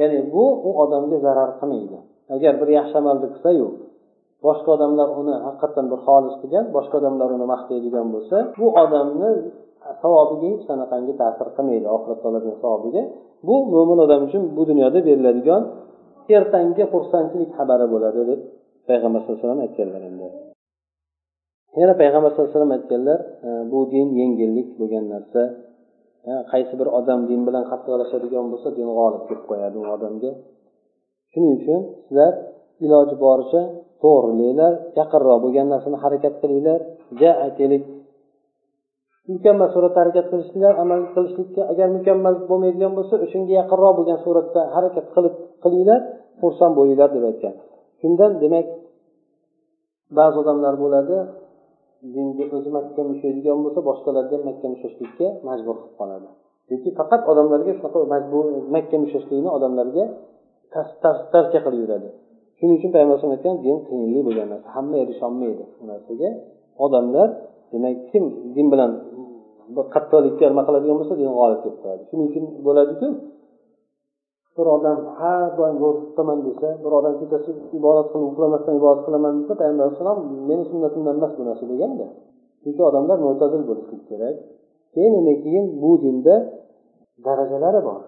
Ya'ni 0.00 0.20
bu 0.34 0.44
u 0.68 0.70
odamga 0.82 1.18
zarar 1.26 1.50
qilmaydi. 1.60 1.98
Agar 2.36 2.54
bir 2.60 2.68
yaxshi 2.78 2.96
amalni 3.02 3.28
qilsayu 3.34 3.66
boshqa 4.46 4.68
odamlar 4.76 5.08
uni 5.20 5.34
haqiqatdan 5.46 5.86
bir 5.92 5.98
xolis 6.06 6.34
qilgan 6.42 6.64
boshqa 6.76 6.94
odamlar 7.00 7.28
uni 7.36 7.46
maqtaydigan 7.54 8.06
bo'lsa 8.14 8.36
bu 8.60 8.66
odamni 8.82 9.30
savobiga 10.02 10.46
hech 10.52 10.64
qanaqangi 10.70 11.12
ta'sir 11.20 11.46
qilmaydi 11.56 11.86
oxiratda 11.96 12.26
oladigan 12.30 12.56
savobiga. 12.64 13.02
Bu 13.48 13.56
mo'min 13.72 13.98
odam 14.06 14.20
uchun 14.28 14.42
bu 14.56 14.62
dunyoda 14.70 14.98
beriladigan 15.08 15.62
ertangi 16.36 16.84
xursandchilik 16.92 17.50
xabari 17.58 17.86
bo'ladi 17.94 18.20
deb 18.30 18.40
payg'ambar 18.88 19.20
sallallohu 19.20 19.38
alayhi 19.38 19.48
vasallam 19.48 19.66
aytganlar 19.66 20.02
endi. 20.10 20.28
Yana 21.78 21.94
payg'ambar 22.00 22.30
sallallohu 22.30 22.50
alayhi 22.50 22.58
vasallam 22.58 22.76
aytganlar 22.78 23.20
e, 23.46 23.50
bu 23.70 23.78
din 23.92 24.08
yengillik 24.20 24.68
bo'lgan 24.80 25.04
narsa. 25.14 25.42
E, 26.28 26.32
qaysi 26.52 26.74
bir 26.80 26.88
odam 26.98 27.20
din 27.30 27.40
bilan 27.46 27.64
qattiqlashadigan 27.70 28.46
bo'lsa 28.52 28.68
din 28.78 28.88
g'olib 28.98 29.22
kelib 29.28 29.44
qo'yadi 29.50 29.76
u 29.82 29.84
odamga. 29.94 30.30
Shuning 31.32 31.52
uchun 31.58 31.80
sizlar 32.06 32.32
iloji 32.84 33.14
boricha 33.24 33.62
to'g'rilanglar 34.02 34.72
yaqinroq 35.00 35.38
bo'lgan 35.44 35.66
narsani 35.74 35.98
harakat 36.04 36.34
qilinglar 36.42 36.80
ja 37.20 37.30
aytaylik. 37.46 37.82
Mukammal 39.34 39.68
suratda 39.74 39.98
harakat 40.02 40.26
qilishliklar 40.32 40.74
amal 40.82 41.00
qilishlikka 41.14 41.62
agar 41.72 41.88
mukammal 41.96 42.34
bo'lmaydigan 42.50 42.92
bo'lsa 42.98 43.14
o'shanga 43.24 43.52
yaqinroq 43.60 43.92
bo'lgan 43.98 44.18
suratda 44.24 44.60
harakat 44.76 45.06
qilib 45.14 45.34
qilinglar 45.64 46.00
xursand 46.40 46.72
bo'linglar 46.78 47.08
deb 47.16 47.24
aytgan. 47.30 47.54
Shundan 48.00 48.32
demak 48.42 48.66
ba'zi 50.18 50.36
odamlar 50.42 50.74
bo'ladi 50.84 51.16
dinga 52.14 52.44
o'zi 52.56 52.70
mahkam 52.76 53.06
ushlaydigan 53.14 53.58
bo'lsa 53.64 53.80
boshqalarni 53.88 54.32
ham 54.36 54.42
mahkam 54.50 54.70
ushlashlikka 54.76 55.26
majbur 55.48 55.74
qilib 55.80 55.94
qoladi. 56.00 56.28
Yoki 56.72 56.88
faqat 56.98 57.22
odamlarga 57.30 57.72
shunaqa 57.78 57.98
majbur 58.14 58.44
mahkam 58.76 59.00
ushlashlikni 59.06 59.50
odamlarga 59.58 60.04
tavsiya 61.32 61.60
qilib 61.66 61.80
yuradi. 61.84 62.08
Shuning 62.58 62.76
uchun 62.78 62.90
payg'ambar 62.94 63.16
alayhi 63.18 63.36
aytgan 63.36 63.56
din 63.64 63.76
qiyinlik 63.88 64.22
bo'lgan 64.28 64.48
narsa 64.52 64.68
hamma 64.76 64.96
erisholmaydi 65.04 65.64
bu 65.78 65.84
narsaga. 65.92 66.28
Odamlar 66.84 67.28
demak 67.72 67.96
kim 68.10 68.24
din 68.56 68.66
bilan 68.72 68.90
qattiqlikka 69.94 70.44
nima 70.50 70.62
qiladigan 70.68 70.96
bo'lsa 71.00 71.14
din 71.20 71.30
g'olib 71.38 71.60
kelib 71.64 71.78
qo'yadi 71.82 72.02
shuning 72.10 72.26
uchun 72.30 72.44
bo'ladiku 72.66 73.06
bir 74.60 74.68
odam 74.76 74.98
har 75.20 75.48
doim 75.58 75.76
ro'za 75.82 76.00
tutaman 76.08 76.38
desa 76.46 76.68
bir 76.84 76.92
odam 76.98 77.14
kechasi 77.20 77.50
ibodat 77.78 78.06
qilib 78.12 78.26
uxlamasdan 78.30 78.74
ibodat 78.80 79.00
qilaman 79.06 79.32
desa 79.40 79.52
payg'ambar 79.60 79.84
alayhissalom 79.84 80.18
meni 80.48 80.64
sunnatimdan 80.70 81.14
emas 81.18 81.32
bu 81.38 81.42
narsa 81.48 81.64
deganda 81.72 82.06
chunki 82.62 82.82
odamlar 82.88 83.18
mo'tazil 83.26 83.62
bo'lishi 83.70 83.96
kerak. 84.10 84.36
Keyin 84.94 85.12
undan 85.18 85.36
keyin 85.44 85.66
bu 85.82 85.90
dinda 86.04 86.34
darajalari 87.26 87.80
bor. 87.88 88.00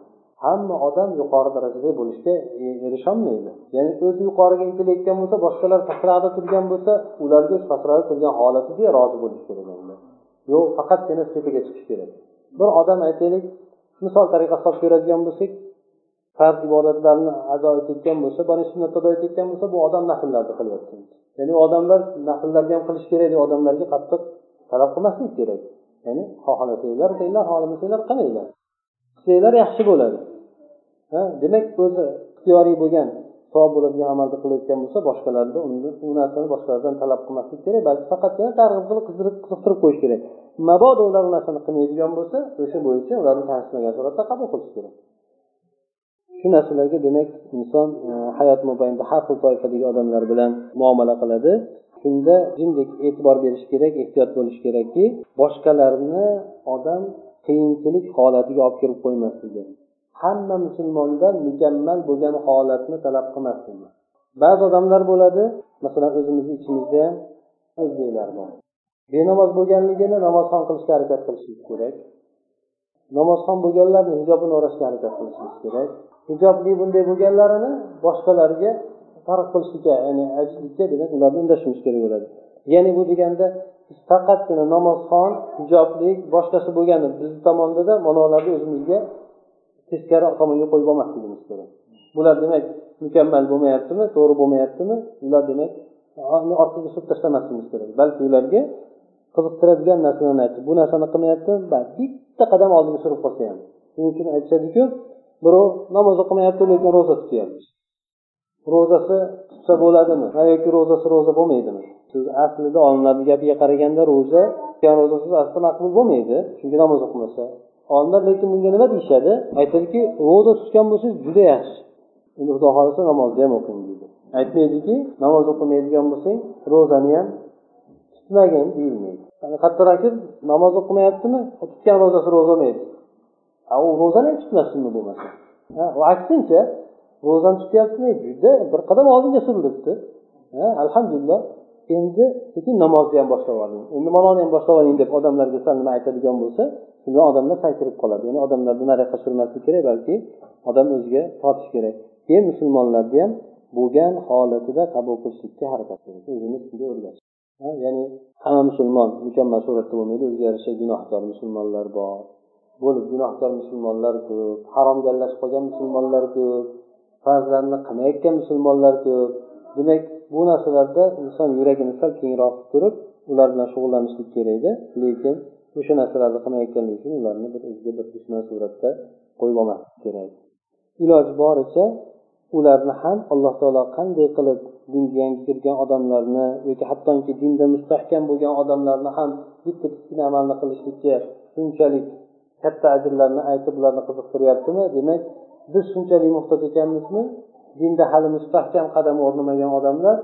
Hamma 0.45 0.77
odam 0.89 1.11
yuqori 1.21 1.51
darajada 1.57 1.91
bo'lishga 2.01 2.35
e, 2.65 2.67
erisholmaydi. 2.87 3.51
Ya'ni 3.77 3.91
o'zi 4.07 4.23
yuqoriga 4.29 4.65
intilayotgan 4.71 5.17
bo'lsa 5.21 5.37
boshqalar 5.47 5.81
pastroqda 5.89 6.29
turgan 6.37 6.65
bo'lsa 6.73 6.93
ularga 7.25 7.57
pastroqda 7.71 8.05
turgan 8.11 8.33
holatiga 8.41 8.89
rozi 8.99 9.17
bo'lish 9.23 9.43
kerak 9.49 9.67
endi 9.77 9.95
yo'q 10.53 10.67
faqatgina 10.79 11.25
tepaga 11.35 11.61
chiqish 11.67 11.87
kerak. 11.91 12.11
Bir 12.59 12.69
odam 12.81 12.99
aytaylik 13.09 13.45
misol 14.05 14.27
tariqasida 14.35 14.69
olib 14.71 14.81
ko'radigan 14.85 15.21
bo'lsak 15.27 15.51
farz 16.39 16.59
ibodatlarni 16.69 17.33
ado 17.55 17.71
etayotgan 17.81 18.17
bo'lsa 18.25 18.41
bani 18.51 18.65
sunnatni 18.71 18.97
ado 19.01 19.11
etayotgan 19.17 19.47
bo'lsa 19.51 19.67
bu 19.73 19.79
odam 19.87 20.05
nafllarni 20.11 20.55
qilyapti. 20.59 20.95
Ya'ni 21.39 21.53
odamlar 21.65 22.01
nafllarni 22.29 22.73
ham 22.77 22.85
qilish 22.89 23.07
kerak 23.13 23.29
deb 23.33 23.41
odamlarga 23.47 23.87
qattiq 23.95 24.23
talab 24.71 24.91
qilmaslik 24.95 25.33
kerak. 25.39 25.61
Ya'ni 26.07 26.23
xohlasanglar 26.45 27.11
qilinglar 27.19 27.45
xohlamasanglar 27.51 28.01
qilmanglar 28.09 28.47
qilsanglar 29.17 29.55
yaxshi 29.63 29.83
bo'ladi. 29.91 30.19
Demak 31.43 31.65
o'zi 31.85 32.05
ixtiyoriy 32.35 32.77
bo'lgan 32.83 33.09
savob 33.53 33.71
bo'ladigan 33.77 34.09
amalni 34.15 34.37
qilayotgan 34.43 34.79
bo'lsa 34.83 34.99
boshqalarni 35.09 35.59
u 36.07 36.11
narsani 36.21 36.47
boshqalardan 36.55 36.95
talab 37.03 37.21
qilmaslik 37.27 37.61
kerak 37.67 37.83
balki 37.89 38.05
faqatgina 38.13 38.51
targ'ib 38.61 38.85
qilib 38.89 39.05
qizdirib 39.09 39.37
qiziqtirib 39.45 39.79
qo'yish 39.83 40.01
kerak. 40.05 40.21
Mabodo 40.69 41.03
ular 41.11 41.23
u 41.29 41.31
narsani 41.37 41.61
qilmaydigan 41.67 42.11
bo'lsa 42.19 42.39
o'sha 42.63 42.79
bo'yicha 42.87 43.15
ularni 43.23 43.45
tanishmagan 43.51 43.93
suratda 43.99 44.23
qabul 44.31 44.47
qilish 44.53 44.73
kerak. 44.77 44.95
Shu 46.43 46.49
narsalarga 46.55 46.99
demak 47.07 47.29
inson 47.59 47.89
e, 48.09 48.13
hayot 48.39 48.61
mobaynida 48.71 49.05
har 49.11 49.23
xil 49.27 49.37
toifadagi 49.45 49.85
odamlar 49.93 50.23
bilan 50.33 50.51
muomala 50.81 51.15
qiladi. 51.23 51.53
Shunda 52.01 52.37
jindek 52.59 52.91
e'tibor 53.07 53.37
berish 53.45 53.65
kerak 53.73 53.93
ehtiyot 54.03 54.31
bo'lish 54.37 54.59
kerakki 54.65 55.05
boshqalarni 55.41 56.27
odam 56.75 57.03
qiyinchilik 57.47 58.07
holatiga 58.17 58.61
olib 58.67 58.77
kirib 58.81 58.99
qo'ymasligi. 59.05 59.63
Hamma 60.23 60.57
musulmondan 60.67 61.35
mukammal 61.47 61.99
bo'lgan 62.09 62.35
holatni 62.47 62.97
talab 63.05 63.27
qilmasligi. 63.35 63.87
Ba'zi 64.43 64.63
odamlar 64.69 65.03
bo'ladi 65.11 65.45
masalan 65.85 66.13
o'zimizni 66.19 66.55
ichimizda 66.59 66.99
ham 67.07 67.15
o'zbeklar 67.83 68.29
bor. 68.39 68.51
Benamoz 69.13 69.51
bo'lganligini 69.59 70.19
namozxon 70.27 70.63
qilishga 70.69 70.93
harakat 70.97 71.21
qilishimiz 71.27 71.61
kerak. 71.69 71.95
Namozxon 73.19 73.59
bo'lganlarni 73.65 74.15
hijobini 74.21 74.55
o'rashga 74.59 74.85
harakat 74.89 75.13
qilishimiz 75.19 75.57
kerak. 75.65 75.91
Hijobli 76.31 76.71
bunday 76.81 77.03
bo'lganlarini 77.11 77.73
boshqalarga 78.05 78.71
farq 79.27 79.47
qilishlikka 79.53 79.95
ya'ni 80.07 80.25
aytishlikka 80.39 80.85
demak 80.93 81.11
ularni 81.17 81.39
undashimiz 81.45 81.79
kerak 81.85 82.01
bo'ladi. 82.05 82.27
Ya'ni 82.75 82.91
bu 82.97 83.03
deganda 83.11 83.47
biz 83.89 83.99
faqatgina 84.11 84.65
namozxon 84.75 85.33
hijobli 85.59 86.11
boshqasi 86.35 86.71
bo'lgani 86.77 87.09
bizni 87.21 87.41
tomondada 87.47 87.95
manolarni 88.07 88.51
o'zimizga 88.59 88.99
teskari 89.91 90.27
tomonga 90.41 90.67
qo'yib 90.73 90.89
olmasligimiz 90.93 91.43
kerak. 91.49 91.71
Bular 92.17 92.35
demak 92.43 92.65
mukammal 93.05 93.45
bo'lmayaptimi 93.51 94.05
to'g'ri 94.15 94.35
bo'lmayaptimi? 94.41 94.97
Ular 95.27 95.43
demak 95.51 95.71
orqaga 96.65 96.89
surib 96.95 97.07
tashlamasligimiz 97.11 97.67
kerak. 97.73 97.89
Balki 98.01 98.21
ularga 98.29 98.61
qiziqtiradigan 99.37 99.99
narsalarni 100.07 100.43
aytib 100.47 100.63
bu 100.69 100.73
narsani 100.81 101.07
qilmayapti 101.13 101.53
bitta 101.99 102.45
qadam 102.53 102.71
oldinga 102.79 103.01
surib 103.05 103.21
qo'ysa 103.25 103.43
ham. 103.51 103.59
Shuning 103.93 104.11
uchun 104.15 104.27
aytishadiku 104.37 104.83
birov 105.45 105.69
namoz 105.97 106.17
o'qimayapti 106.23 106.65
lekin 106.73 106.91
ro'za 106.97 107.15
tutyapti 107.21 107.65
ro'zasi 108.75 109.17
tutsa 109.51 109.75
bo'ladimi? 109.83 110.29
Yoki 110.53 110.69
ro'zasi 110.77 111.07
ro'za 111.15 111.33
bo'lmaydimi? 111.39 111.83
Siz 112.11 112.25
aslida 112.45 112.79
olimlarni 112.89 113.25
gapiga 113.31 113.55
qaraganda 113.63 114.03
ro'za 114.13 114.43
tutgan 114.71 114.95
ro'zasiz 115.01 115.33
asli 115.43 115.59
maqbul 115.67 115.91
bo'lmaydi. 115.99 116.37
Chunki 116.59 116.77
namoz 116.83 117.01
o'qimasa 117.07 117.43
olimlar 117.97 118.23
lekin 118.29 118.47
bunga 118.53 118.71
nima 118.75 118.87
deyishadi? 118.93 119.33
Aytadiki 119.61 120.01
ro'za 120.29 120.53
tutgan 120.61 120.87
bo'lsangiz 120.91 121.19
juda 121.27 121.43
yaxshi. 121.53 121.79
Endi 122.39 122.51
xudo 122.57 122.69
xohlasa 122.77 123.01
namozni 123.11 123.41
ham 123.47 123.55
o'qing 123.61 123.81
deydi 123.89 124.07
aytmaydiki 124.39 124.95
namoz 125.25 125.45
o'qimaydigan 125.53 126.07
bo'lsang 126.13 126.39
ro'zani 126.73 127.11
ham 127.17 127.27
tutmagin 128.15 128.67
deyilmaydi. 128.77 129.23
Qattiq 129.65 130.15
namoz 130.51 130.73
o'qimayaptimi? 130.81 131.41
Tutgan 131.73 131.97
ro'zasi 132.03 132.29
ro'za 132.37 132.53
bo'lmaydi. 132.53 132.81
U 133.87 133.89
ro'zani 134.03 134.27
ham 134.31 134.37
tutmasinmi 134.43 134.91
bo'lmasa 134.97 135.27
aksincha 136.13 136.61
ro'zani 137.29 137.57
tutyaptimi 137.63 138.11
juda 138.25 138.53
bir 138.73 138.81
qadam 138.89 139.07
oldinga 139.15 139.41
surilibdi 139.47 139.93
alhamdulillah 140.85 141.41
endi 141.97 142.25
sekin 142.55 142.75
namozni 142.85 143.17
ham 143.21 143.29
boshlab 143.35 143.57
oling 143.65 143.85
endi 143.97 144.11
manoni 144.17 144.41
ham 144.45 144.51
boshlab 144.57 144.77
oling 144.83 144.97
deb 145.03 145.11
odamlarga 145.19 145.59
sal 145.65 145.75
nima 145.81 145.91
aytadigan 145.97 146.37
bo'lsa 146.43 146.63
shunda 147.03 147.21
odamlar 147.31 147.57
sakrib 147.65 147.97
qoladi 148.03 148.25
ya'ni 148.29 148.41
odamlarni 148.47 148.85
nariyoqqa 148.91 149.19
surmaslik 149.25 149.63
kerak 149.67 149.83
balki 149.91 150.15
odam 150.71 150.87
o'ziga 150.97 151.23
tortish 151.43 151.71
kerak 151.75 151.95
keyin 152.27 152.45
musulmonlarni 152.51 153.19
ham 153.25 153.33
bo'lgan 153.77 154.13
holatida 154.29 154.83
qabul 154.95 155.17
qilishlikka 155.23 155.67
harakat 155.73 155.99
qilamiz 156.05 156.27
o'zimiz 156.35 156.63
shunga 156.69 156.87
o'rgatish 156.93 157.23
ya'ni 157.85 158.05
hamma 158.45 158.63
musulmon 158.71 159.09
mukammal 159.27 159.61
suratda 159.67 159.95
bo'lmaydi 159.99 160.25
o'ziga 160.29 160.45
yarasha 160.49 160.73
gunohkor 160.83 161.23
musulmonlar 161.33 161.87
bor 161.99 162.21
bo'lib 162.85 163.05
gunohkor 163.13 163.51
musulmonlar 163.61 164.15
ko'p 164.29 164.61
haromga 164.75 165.09
aralashib 165.13 165.39
qolgan 165.43 165.65
musulmonlar 165.71 166.25
ko'p 166.37 166.67
farzlarni 167.25 167.79
qilmayotgan 167.87 168.35
musulmonlar 168.41 168.95
ko'p. 169.07 169.31
Demak 169.77 170.03
bu 170.35 170.41
narsalarda 170.51 171.05
inson 171.23 171.49
yuragini 171.59 171.95
sal 172.01 172.11
kengroq 172.21 172.55
qilib 172.57 172.71
turib 172.73 172.95
ular 173.33 173.49
bilan 173.55 173.69
shug'ullanishlik 173.73 174.29
kerak 174.37 174.55
edi. 174.59 174.71
Lekin 175.03 175.35
o'sha 175.79 175.95
narsalarni 176.01 176.41
qilmayotganligi 176.45 176.97
uchun 177.01 177.13
ularni 177.21 177.49
bir 177.55 177.63
o'ziga 177.69 177.93
bir 177.99 178.07
dushman 178.15 178.43
suratda 178.49 178.89
qo'yib 179.41 179.57
olmaslik 179.63 179.99
kerak 180.05 180.31
iloji 181.05 181.33
boricha 181.43 181.85
ularni 182.59 182.95
ham 183.03 183.19
alloh 183.33 183.55
taolo 183.61 183.83
qanday 183.97 184.29
qilib 184.37 184.61
dinga 184.93 185.17
yangi 185.23 185.41
kirgan 185.47 185.77
odamlarni 185.85 186.47
yoki 186.69 186.85
hattoki 186.91 187.33
dinda 187.43 187.65
mustahkam 187.75 188.23
bo'lgan 188.31 188.53
odamlarni 188.63 189.11
ham 189.19 189.31
bitta 189.67 189.87
kichkina 189.95 190.23
amalni 190.31 190.55
qilishlikka 190.61 191.15
shunchalik 191.55 192.07
katta 192.65 192.87
ajrlarni 192.97 193.43
aytib 193.53 193.75
ularni 193.81 194.03
qiziqtiryaptimi 194.09 194.85
demak 194.97 195.21
biz 195.73 195.85
shunchalik 195.93 196.31
muhtoj 196.39 196.61
ekanmizmi? 196.71 197.23
Dinda 197.81 198.05
hali 198.13 198.29
mustahkam 198.37 198.87
qadam 198.97 199.17
o'rnamagan 199.27 199.71
odamlar 199.79 200.17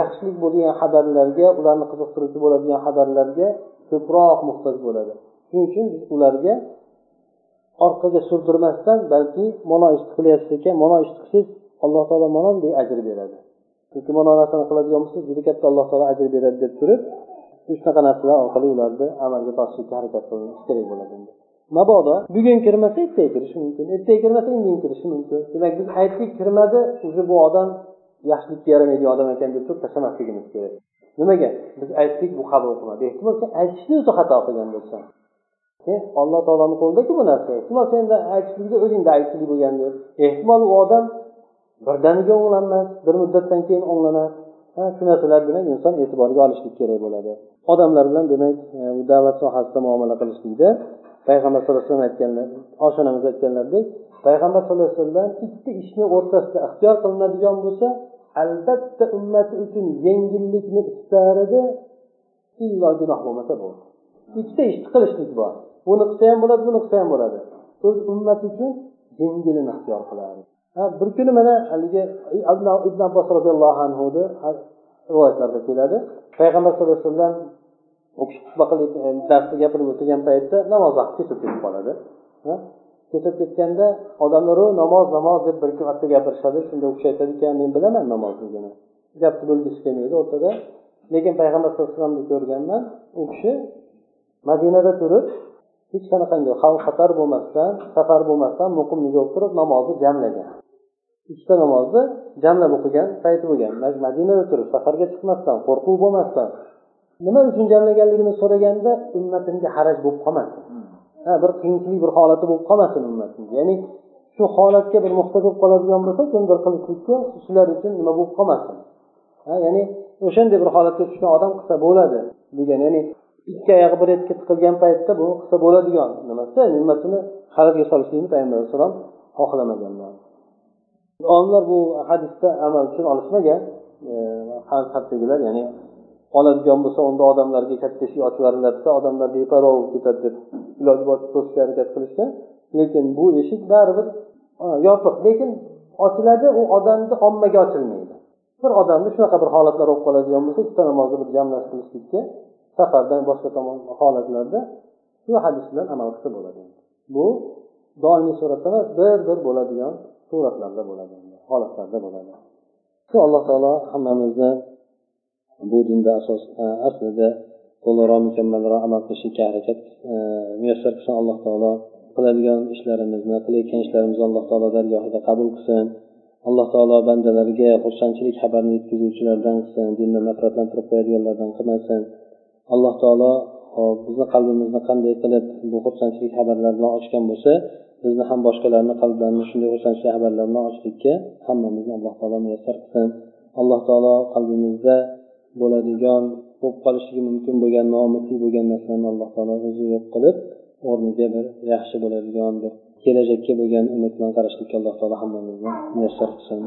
yaxshilik 0.00 0.36
bo'lgan 0.42 0.72
xabarlarga 0.80 1.46
ularni 1.60 1.86
qiziqtiruvchi 1.92 2.38
bo'ladigan 2.44 2.78
xabarlarga 2.86 3.48
ko'proq 3.90 4.38
muhtoj 4.48 4.76
bo'ladi. 4.86 5.12
Shuning 5.48 5.64
uchun 5.70 5.86
biz 5.92 6.02
ularga 6.14 6.54
orqaga 7.86 8.20
surdirmasdan 8.28 8.98
balki 9.12 9.44
mana 9.70 9.88
ishni 9.96 10.10
qilyapsiz 10.16 10.52
ekan 10.58 10.74
mana 10.82 10.96
ishni 11.04 11.16
qilsangiz 11.22 11.48
alloh 11.84 12.02
taolo 12.08 12.28
manonday 12.36 12.72
ajr 12.82 12.98
beradi. 13.08 13.36
Chunki 13.92 14.10
mana 14.18 14.32
narsani 14.40 14.64
qiladigan 14.70 15.00
bo'lsangiz 15.02 15.26
juda 15.30 15.42
katta 15.48 15.64
alloh 15.70 15.86
taolo 15.90 16.04
ajr 16.12 16.26
beradi 16.34 16.58
deb 16.64 16.72
turib 16.80 17.00
shunaqa 17.80 18.00
narsalar 18.08 18.36
orqali 18.44 18.66
ularni 18.74 19.06
amalga 19.26 19.52
tortishlikka 19.58 19.94
harakat 19.98 20.22
qilinishi 20.28 20.62
kerak 20.68 20.86
bo'ladi 20.90 21.14
mabodo. 21.70 22.14
Bugun 22.34 22.58
kirmasa 22.66 23.00
ertaga 23.00 23.28
kirishi 23.34 23.58
mumkin. 23.58 23.86
Ertaga 23.94 24.18
kirmasa 24.22 24.48
indin 24.56 24.76
kirishi 24.82 25.06
mumkin. 25.14 25.40
Demak 25.54 25.72
biz 25.78 25.88
aytdik 26.00 26.30
kirmadi 26.38 26.78
уже 27.06 27.22
bu 27.28 27.34
odam 27.46 27.68
yaxshilikka 28.32 28.68
yaramaydigan 28.74 29.12
odam 29.14 29.28
ekan 29.34 29.50
deb 29.54 29.64
turib 29.66 29.80
tashlamasligimiz 29.84 30.46
kerak. 30.52 30.72
Nimaga? 31.18 31.48
Biz 31.80 31.90
aytdik 32.02 32.30
bu 32.38 32.42
qabul 32.50 32.72
qilmadi. 32.80 33.02
Ehtimol 33.10 33.34
sen 33.40 33.50
aytishni 33.60 33.94
o'zi 34.00 34.12
xato 34.18 34.36
qilgan 34.46 34.68
bo'lsan. 34.76 35.02
E, 35.90 35.92
Alloh 36.20 36.40
taoloni 36.46 36.76
qo'lidaku 36.82 37.12
bu 37.18 37.24
narsa? 37.30 37.50
Ehtimol 37.60 37.86
senda 37.92 38.16
aytishlikda 38.34 38.76
o'zingda 38.84 39.10
aybchilik 39.16 39.48
bo'lgandir 39.52 39.92
ehtimol 40.26 40.60
u 40.68 40.72
odam 40.82 41.04
birdaniga 41.86 42.32
o'nglanmas 42.38 42.88
bir 43.06 43.14
muddatdan 43.22 43.60
keyin 43.68 43.84
o'nglanar. 43.92 44.30
Shu 44.96 45.02
narsalar 45.10 45.42
bilan 45.48 45.64
inson 45.72 45.94
e'tiborga 46.02 46.40
olishlik 46.46 46.74
kerak 46.80 46.98
bo'ladi. 47.04 47.32
Odamlar 47.72 48.04
bilan 48.10 48.24
demak 48.32 48.56
e, 48.80 48.82
da'vat 49.10 49.36
sohasida 49.42 49.78
muomala 49.86 50.14
qilishlikda 50.20 50.68
payg'ambar 51.28 51.60
sallallohu 51.62 51.82
alayhi 51.82 51.92
vasallam 51.92 52.08
aytganlar 52.08 52.48
oshonamiz 52.86 53.24
aytganlaridek 53.30 53.86
payg'ambar 54.26 54.60
sallallohu 54.66 54.90
alayhi 54.90 55.00
vasallam 55.02 55.30
ikki 55.46 55.70
ishni 55.82 56.04
o'rtasida 56.16 56.58
ixtiyor 56.68 56.96
qilinadigan 57.02 57.56
bo'lsa 57.64 57.86
albatta 58.42 59.04
ummati 59.18 59.54
uchun 59.64 59.86
yengillikni 60.06 60.80
istar 60.92 61.36
edi 61.44 61.60
illo 62.66 62.88
gunoh 63.00 63.18
bo'lmasa 63.26 63.54
bo'ldi. 63.62 63.84
Ikkita 64.40 64.62
ishni 64.72 64.88
qilishlik 64.94 65.30
bor. 65.40 65.52
Buni 65.88 66.04
qilsa 66.10 66.24
ham 66.30 66.38
bo'ladi 66.44 66.62
buni 66.68 66.78
qilsa 66.82 66.96
ham 67.00 67.08
bo'ladi. 67.14 67.38
O'z 67.86 67.96
ummati 68.12 68.44
uchun 68.50 68.70
yengilini 69.22 69.70
ixtiyor 69.74 70.02
qiladi 70.10 70.42
bir 70.76 71.08
kuni 71.16 71.32
mana 71.38 71.54
haligi 71.72 72.02
ibn 72.90 73.00
abbos 73.08 73.26
roziyallohu 73.36 73.78
anhuni 73.86 74.24
rivoyatlarda 75.10 75.60
keladi. 75.68 75.96
Payg'ambar 76.38 76.72
sallallohu 76.72 76.98
alayhi 77.00 77.10
vasallam 77.10 77.34
u 78.20 78.22
kishi 78.28 78.40
xutba 78.46 78.64
qilib 78.70 78.92
e, 79.06 79.08
darsda 79.30 79.54
gapirib 79.62 79.88
o'tirgan 79.92 80.20
paytda 80.28 80.56
namoz 80.72 80.92
vaqti 81.00 81.16
ketib 81.20 81.38
ketib 81.42 81.58
qoladi. 81.64 81.92
Ketib 83.12 83.34
ketganda 83.40 83.86
odamlar 84.24 84.58
namoz 84.82 85.06
namoz 85.16 85.40
deb 85.48 85.56
bir 85.62 85.68
ikki 85.72 85.84
marta 85.88 86.06
gapirishadi. 86.14 86.58
Shunda 86.68 86.84
u 86.90 86.92
kishi 86.96 87.06
aytadiki 87.12 87.46
men 87.60 87.70
bilaman 87.76 88.04
namozligini 88.14 88.70
gapni 89.22 89.44
bo'lgisi 89.50 89.78
kelmaydi. 89.84 90.14
O'rtada 90.20 90.50
lekin 91.14 91.34
payg'ambar 91.40 91.70
sallallohu 91.70 91.90
alayhi 91.90 92.00
vasallamni 92.00 92.24
ko'rganman 92.32 92.82
u 93.20 93.22
kishi 93.30 93.52
madinada 94.50 94.92
turib 95.00 95.26
hech 95.92 96.06
qanaqangi 96.12 96.52
xavf 96.62 96.78
xatar 96.86 97.10
bo'lmasdan 97.18 97.70
safar 97.94 98.20
bo'lmasdan 98.28 98.68
muqim 98.78 98.98
bo'lib 99.04 99.30
turib 99.34 99.52
namozni 99.60 99.94
jamlagan. 100.04 100.48
Ikkita 101.32 101.54
namozni 101.62 102.02
jamlab 102.44 102.72
o'qigan 102.78 103.08
payti 103.24 103.44
bo'lgan. 103.50 103.72
Madinada 104.06 104.44
turib 104.50 104.66
safarga 104.74 105.06
chiqmasdan 105.12 105.56
qo'rquv 105.66 105.96
bo'lmasdan 106.04 106.48
nima 107.24 107.40
uchun 107.50 107.64
jamlaganligini 107.72 108.32
so'raganda 108.40 108.92
ummatimga 109.18 109.68
haraj 109.76 109.96
bo'lib 110.04 110.20
qolmasin. 110.24 110.62
Ha 111.26 111.32
bir 111.42 111.50
qiyinchilik 111.60 112.00
bir 112.04 112.10
holati 112.16 112.44
bo'lib 112.50 112.64
qolmasin 112.70 113.02
ummatimga 113.10 113.54
ya'ni 113.60 113.74
shu 114.36 114.44
holatga 114.56 114.98
bir 115.04 115.12
muhtoj 115.18 115.42
bo'lib 115.46 115.58
qoladigan 115.62 116.00
bo'lsa 116.06 116.22
kimdir 116.32 116.58
qilishlikka 116.64 117.14
shular 117.44 117.66
uchun 117.76 117.92
nima 118.00 118.12
bo'lib 118.18 118.32
qolmasin. 118.38 118.76
Ha 119.46 119.54
ya'ni 119.64 119.82
o'shanday 120.26 120.58
bir 120.62 120.70
holatga 120.76 121.04
tushgan 121.10 121.30
odam 121.36 121.50
qilsa 121.58 121.74
bo'ladi 121.84 122.18
degan 122.58 122.80
ya'ni 122.86 123.00
ikki 123.52 123.70
oyog'i 123.78 123.96
bir 124.02 124.08
etga 124.16 124.34
tiqilgan 124.40 124.74
paytda 124.82 125.12
bu 125.20 125.26
qilsa 125.40 125.56
bo'ladigan 125.64 126.10
nimasi 126.30 126.58
ummatini 126.80 127.18
harajga 127.56 127.84
solishlikni 127.92 128.28
payg'ambar 128.32 128.56
alayhissalom 128.58 128.92
xohlamaganlar. 129.38 130.12
Olimlar 131.34 131.62
bu 131.72 131.78
hadisda 132.08 132.48
amal 132.66 132.84
uchun 132.90 133.04
olishmagan 133.12 133.60
hattogilar 134.92 135.38
ya'ni 135.48 135.62
oladigan 136.38 136.78
bo'lsa 136.84 137.00
unda 137.10 137.24
odamlarga 137.32 137.76
katta 137.82 138.02
eshik 138.06 138.20
ochib 138.28 138.40
yuboriladida 138.40 138.90
odamlar 138.98 139.28
beparvo 139.36 139.70
bo'lib 139.76 139.90
ketadi 139.94 140.18
deb 140.26 140.34
iloji 140.80 141.04
boricha 141.08 141.28
to'sishga 141.34 141.60
harakat 141.64 141.88
qilishgan 141.94 142.30
lekin 142.78 143.04
bu 143.18 143.26
eshik 143.40 143.62
baribir 143.72 144.06
yopiq. 144.88 145.14
Lekin 145.26 145.50
ochiladi 146.06 146.46
u 146.60 146.62
odamni 146.76 147.14
ommaga 147.28 147.58
ochilmaydi. 147.66 148.14
Bir 148.62 148.70
odamni 148.82 149.10
shunaqa 149.14 149.36
bir 149.42 149.50
holatlar 149.54 149.86
bo'lib 149.90 150.02
qoladigan 150.06 150.42
bo'lsa 150.46 150.60
ikkita 150.64 150.82
namozni 150.90 151.16
bir 151.22 151.28
jamlash 151.36 151.66
qilishlikka 151.70 152.20
safardan 152.78 153.22
boshqa 153.28 153.48
tomon 153.56 153.78
holatlarda 154.00 154.60
shu 155.24 155.32
hadis 155.44 155.64
bilan 155.70 155.86
amal 155.94 156.08
qilsa 156.14 156.28
bo'ladi. 156.36 156.60
Bu 157.14 157.26
doimiy 158.04 158.34
suratda 158.40 158.68
emas 158.70 158.88
bir 159.00 159.18
bir 159.28 159.38
bo'ladigan 159.46 159.92
suratlarda 160.30 160.82
bo'ladi 160.90 161.14
holatlarda 161.50 161.98
bo'ladi. 162.04 162.32
Shu 163.10 163.16
alloh 163.26 163.42
taolo 163.48 163.72
hammamizni 163.92 164.50
bu 165.70 165.78
dinda 165.88 166.10
asos 166.20 166.42
e, 166.62 166.64
aslida 166.88 167.28
to'liqroq 167.84 168.22
mukammalroq 168.28 168.80
amal 168.86 169.00
qilishlikka 169.06 169.42
harakat 169.48 169.78
e, 170.12 170.14
muyassar 170.60 170.92
qilsin 170.96 171.14
alloh 171.20 171.36
taolo 171.46 171.72
qiladigan 172.16 172.60
ishlarimizni 172.74 173.36
qilayotgan 173.46 173.80
ishlarimizni 173.86 174.24
alloh 174.28 174.44
taolo 174.50 174.68
dargohida 174.76 175.18
qabul 175.28 175.48
qilsin. 175.56 175.86
Alloh 176.48 176.66
taolo 176.74 176.96
bandalariga 177.08 177.70
xursandchilik 177.84 178.36
xabarini 178.42 178.72
yetkazuvchilardan 178.78 179.56
qilsin 179.62 179.88
dinni 180.00 180.20
nafratlantirib 180.28 180.86
qo'yadiganlardan 180.90 181.50
qilmasin. 181.56 182.00
Alloh 182.74 182.94
taolo 183.02 183.32
bizni 184.06 184.26
qalbimizni 184.34 184.80
qanday 184.88 185.14
qilib 185.22 185.44
bu 185.70 185.78
xursandchilik 185.86 186.32
xabarlar 186.38 186.72
bilan 186.78 186.92
ochgan 186.98 187.24
bo'lsa 187.30 187.52
bizni 188.04 188.24
ham 188.30 188.40
boshqalarni 188.46 188.94
qalblarini 189.02 189.44
shunday 189.50 189.68
xursandchilik 189.74 190.12
xabarlar 190.16 190.44
bilan 190.50 190.64
ochishlikka 190.70 191.12
hammamizni 191.46 191.92
alloh 191.98 192.14
taolo 192.20 192.38
muyassar 192.46 192.76
qilsin. 192.82 193.08
Alloh 193.60 193.80
taolo 193.88 194.14
qalbimizda 194.34 194.96
bo'ladigan 195.60 196.22
bo'lib 196.60 196.78
qolishligi 196.84 197.22
mumkin 197.28 197.54
bo'lgan 197.62 197.86
noumidlik 197.94 198.38
bo'lgan 198.44 198.66
narsalarni 198.72 199.08
alloh 199.12 199.28
taolo 199.34 199.52
o'zi 199.68 199.84
yo'q 199.94 200.04
qilib 200.14 200.36
o'rniga 200.90 201.26
bir 201.34 201.46
yaxshi 201.72 201.96
bo'ladigan 202.04 202.54
bir 202.62 202.72
kelajakka 203.02 203.52
bo'lgan 203.60 203.84
umid 203.96 204.12
bilan 204.16 204.32
qarashlikka 204.36 204.74
alloh 204.80 204.94
taolo 205.00 205.16
hammamizni 205.22 205.70
muyassar 205.96 206.28
qilsin. 206.36 206.60